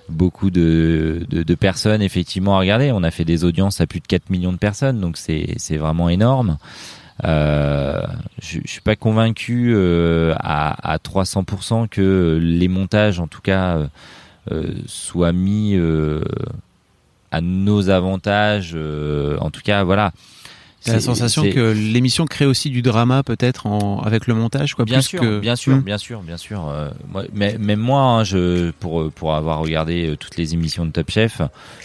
beaucoup 0.10 0.52
de, 0.52 1.26
de, 1.30 1.56
personnes 1.56 2.02
effectivement 2.02 2.56
à 2.56 2.60
regarder. 2.60 2.92
On 2.92 3.04
a 3.04 3.12
fait 3.12 3.26
des 3.26 3.44
audiences 3.44 3.82
à 3.82 3.88
plus 3.88 4.00
de 4.00 4.08
4 4.08 4.30
millions 4.30 4.52
de 4.52 4.58
personnes, 4.58 5.00
donc 5.00 5.18
c'est 5.18 5.78
vraiment 5.78 6.10
énorme. 6.10 6.58
Euh, 7.26 8.02
je, 8.42 8.60
suis 8.66 8.82
pas 8.82 8.96
convaincu 8.96 9.74
euh, 9.74 10.34
à, 10.40 10.94
à 10.94 10.98
300% 10.98 11.88
que 11.88 12.40
les 12.42 12.68
montages, 12.68 13.20
en 13.20 13.28
tout 13.28 13.42
cas, 13.42 13.88
euh, 14.52 14.74
soient 14.88 15.32
mis 15.32 15.78
à 17.32 17.42
nos 17.42 17.90
avantages. 17.90 18.76
En 19.40 19.52
tout 19.52 19.62
cas, 19.62 19.84
voilà. 19.84 20.12
T'as 20.84 20.94
la 20.94 21.00
sensation 21.00 21.44
que 21.44 21.72
l'émission 21.72 22.26
crée 22.26 22.46
aussi 22.46 22.70
du 22.70 22.82
drama 22.82 23.24
peut-être 23.24 23.68
en, 23.68 24.02
avec 24.02 24.28
le 24.28 24.34
montage, 24.34 24.76
quoi. 24.76 24.86
Bien 24.86 25.00
plus 25.00 25.08
sûr, 25.08 25.22
que... 25.22 25.40
bien 25.40 25.56
sûr, 25.56 25.78
hmm. 25.78 25.82
bien 25.82 25.98
sûr, 25.98 26.22
bien 26.22 26.38
sûr. 26.38 26.70
Euh, 26.70 26.90
moi, 27.10 27.24
mais, 27.34 27.58
même 27.58 27.80
moi, 27.80 28.02
hein, 28.02 28.24
je, 28.24 28.72
pour 28.72 29.12
pour 29.12 29.34
avoir 29.34 29.60
regardé 29.60 30.10
euh, 30.10 30.16
toutes 30.18 30.38
les 30.38 30.54
émissions 30.54 30.86
de 30.86 30.92
Top 30.92 31.10
Chef, 31.10 31.42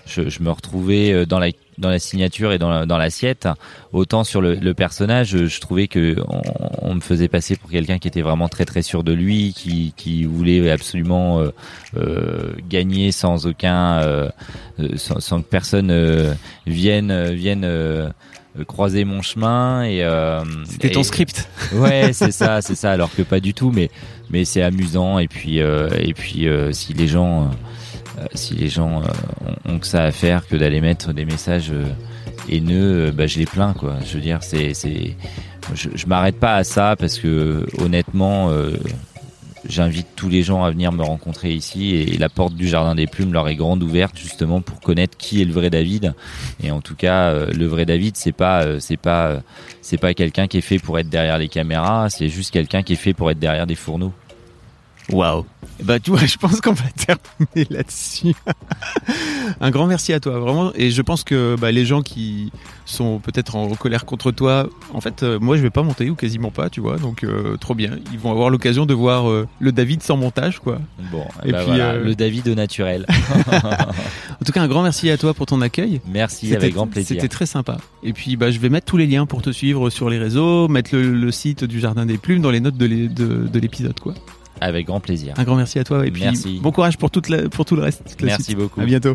je, 0.07 0.29
je 0.29 0.43
me 0.43 0.51
retrouvais 0.51 1.13
euh, 1.13 1.27
dans 1.27 1.39
la 1.39 1.51
dans 1.79 1.91
la 1.91 1.99
signature 1.99 2.53
et 2.53 2.59
dans 2.59 2.87
dans 2.87 2.99
l'assiette. 2.99 3.49
Autant 3.93 4.25
sur 4.25 4.41
le, 4.41 4.55
le 4.57 4.75
personnage, 4.75 5.29
je, 5.29 5.47
je, 5.47 5.61
trouvais 5.61 5.89
que 5.89 6.17
on, 6.29 6.43
on, 6.83 6.95
me 6.95 7.01
faisait 7.01 7.29
passer 7.29 7.57
pour 7.57 7.71
quelqu'un 7.71 7.99
qui 7.99 8.09
était 8.09 8.21
vraiment 8.21 8.49
très 8.49 8.65
très 8.65 8.83
sûr 8.83 9.05
de 9.05 9.13
lui, 9.13 9.53
qui 9.55 9.95
qui 9.97 10.25
voulait 10.25 10.71
absolument 10.71 11.41
euh, 11.41 11.51
euh, 11.97 12.53
gagner 12.69 13.13
sans 13.13 13.47
aucun, 13.47 14.01
euh, 14.01 14.29
sans, 14.97 15.21
sans, 15.21 15.41
que 15.41 15.49
personne 15.49 16.37
vienne 16.67 17.33
vienne 17.33 17.63
euh, 17.65 18.11
croiser 18.67 19.05
mon 19.05 19.23
chemin 19.23 19.85
et 19.85 20.03
euh, 20.03 20.43
c'était 20.69 20.91
ton 20.91 21.03
script. 21.03 21.49
Ouais 21.75 22.13
c'est 22.13 22.33
ça 22.33 22.63
c'est 22.63 22.75
ça 22.75 22.93
alors 22.93 23.15
que 23.15 23.23
pas 23.23 23.41
du 23.41 23.53
tout 23.53 23.71
mais 23.71 23.91
mais 24.31 24.45
c'est 24.45 24.63
amusant 24.63 25.19
et 25.19 25.29
puis 25.29 25.61
euh, 25.61 25.91
et 25.99 26.15
puis 26.15 26.49
euh, 26.49 26.73
si 26.73 26.95
les 26.95 27.07
gens 27.07 27.51
euh, 28.19 28.25
si 28.35 28.55
les 28.55 28.69
gens 28.69 29.03
ont, 29.67 29.73
ont, 29.73 29.79
que 29.79 29.87
ça 29.87 30.05
à 30.05 30.11
faire 30.11 30.47
que 30.47 30.57
d'aller 30.57 30.81
mettre 30.81 31.13
des 31.13 31.25
messages 31.25 31.73
haineux 32.49 33.11
bah 33.11 33.27
je 33.27 33.39
les 33.39 33.47
plains 33.47 33.75
quoi. 33.75 33.97
Je 34.05 34.15
veux 34.15 34.23
dire 34.23 34.43
c'est 34.43 34.75
c'est 34.75 35.15
je, 35.75 35.91
je 35.95 36.07
m'arrête 36.07 36.41
pas 36.41 36.57
à 36.57 36.65
ça 36.65 36.97
parce 36.99 37.19
que 37.19 37.67
honnêtement 37.79 38.51
j'invite 39.65 40.07
tous 40.17 40.29
les 40.29 40.43
gens 40.43 40.65
à 40.65 40.71
venir 40.71 40.93
me 40.93 41.03
rencontrer 41.03 41.53
ici 41.53 41.95
et 41.95 42.17
la 42.17 42.29
porte 42.29 42.55
du 42.55 42.69
jardin 42.69 42.95
des 42.95 43.07
plumes 43.07 43.33
leur 43.33 43.49
est 43.49 43.57
grande 43.57 43.83
ouverte 43.83 44.17
justement 44.17 44.61
pour 44.61 44.81
connaître 44.81 45.17
qui 45.17 45.43
est 45.43 45.45
le 45.45 45.53
vrai 45.53 45.71
David. 45.71 46.15
Et 46.63 46.71
en 46.71 46.81
tout 46.81 46.95
cas 46.95 47.31
euh, 47.31 47.51
le 47.53 47.67
vrai 47.67 47.87
David 47.87 48.17
c'est 48.17 48.33
pas 48.33 48.63
euh, 48.63 48.79
c'est 48.81 48.97
pas 48.97 49.29
euh, 49.29 49.41
c'est 49.83 49.99
pas 49.99 50.15
quelqu'un 50.15 50.47
qui 50.47 50.59
est 50.59 50.63
fait 50.63 50.79
pour 50.79 50.99
être 50.99 51.09
derrière 51.09 51.39
les 51.39 51.49
caméras 51.49 52.11
c'est 52.11 52.29
juste 52.29 52.51
quelqu'un 52.51 52.83
qui 52.83 52.95
est 52.95 52.97
fait 52.97 53.15
pour 53.15 53.31
être 53.31 53.39
derrière 53.39 53.67
des 53.67 53.75
fourneaux 53.75 54.13
Waouh. 55.11 55.45
Bah 55.83 56.01
tu 56.01 56.11
vois, 56.11 56.21
je 56.27 56.37
pense 56.37 56.61
qu'on 56.61 56.73
va 56.73 56.85
terminer 56.97 57.67
là-dessus. 57.71 58.35
un 59.61 59.71
grand 59.71 59.87
merci 59.87 60.13
à 60.13 60.21
toi, 60.21 60.39
vraiment. 60.39 60.73
Et 60.75 60.91
je 60.91 61.03
pense 61.03 61.25
que 61.25 61.57
bah, 61.57 61.71
les 61.71 61.85
gens 61.85 62.03
qui 62.03 62.51
sont 62.85 63.19
peut-être 63.19 63.57
en 63.57 63.69
colère 63.75 64.05
contre 64.05 64.31
toi, 64.33 64.69
en 64.93 65.01
fait, 65.01 65.23
euh, 65.23 65.39
moi 65.39 65.57
je 65.57 65.63
vais 65.63 65.71
pas 65.71 65.83
monter 65.83 66.11
ou 66.11 66.15
quasiment 66.15 66.51
pas, 66.51 66.69
tu 66.69 66.81
vois. 66.81 66.97
Donc 66.97 67.23
euh, 67.23 67.57
trop 67.57 67.75
bien. 67.75 67.99
Ils 68.13 68.19
vont 68.19 68.31
avoir 68.31 68.51
l'occasion 68.51 68.87
de 68.87 68.95
voir 68.95 69.31
euh, 69.31 69.47
le 69.61 69.73
David 69.73 70.03
sans 70.03 70.17
montage, 70.17 70.59
quoi. 70.59 70.81
Bon, 71.13 71.25
et, 71.45 71.53
bah, 71.53 71.59
puis 71.59 71.67
voilà, 71.69 71.97
le 71.97 72.15
David 72.15 72.49
au 72.49 72.55
naturel. 72.55 73.07
en 73.53 74.45
tout 74.45 74.53
cas, 74.53 74.63
un 74.63 74.69
grand 74.69 74.83
merci 74.83 75.11
à 75.11 75.17
toi 75.17 75.33
pour 75.33 75.47
ton 75.47 75.61
accueil. 75.61 76.01
Merci, 76.09 76.55
avec 76.55 76.75
grand 76.75 76.87
plaisir. 76.87 77.17
C'était 77.17 77.29
très 77.29 77.47
sympa. 77.47 77.79
Et 78.03 78.13
puis 78.13 78.37
bah 78.37 78.51
je 78.51 78.59
vais 78.59 78.69
mettre 78.69 78.87
tous 78.87 78.97
les 78.97 79.07
liens 79.07 79.27
pour 79.27 79.43
te 79.43 79.51
suivre 79.51 79.91
sur 79.91 80.11
les 80.11 80.19
réseaux, 80.19 80.69
mettre 80.69 80.95
le, 80.95 81.13
le 81.13 81.31
site 81.31 81.65
du 81.65 81.81
Jardin 81.81 82.07
des 82.07 82.19
Plumes 82.19 82.43
dans 82.43 82.51
les 82.51 82.61
notes 82.61 82.77
de 82.77 83.59
l'épisode, 83.59 83.99
quoi. 84.01 84.15
Avec 84.61 84.87
grand 84.87 85.01
plaisir. 85.01 85.35
Un 85.37 85.45
grand 85.45 85.57
merci 85.57 85.79
à 85.79 85.85
toi 85.85 86.07
et 86.07 86.11
puis 86.11 86.23
merci. 86.23 86.59
bon 86.63 86.73
courage 86.73 86.97
pour, 86.99 87.11
toute 87.11 87.29
la, 87.29 87.49
pour 87.49 87.65
tout 87.65 87.77
le 87.77 87.83
reste. 87.83 88.17
Merci 88.23 88.55
beaucoup. 88.55 88.81
À 88.81 88.85
bientôt. 88.85 89.15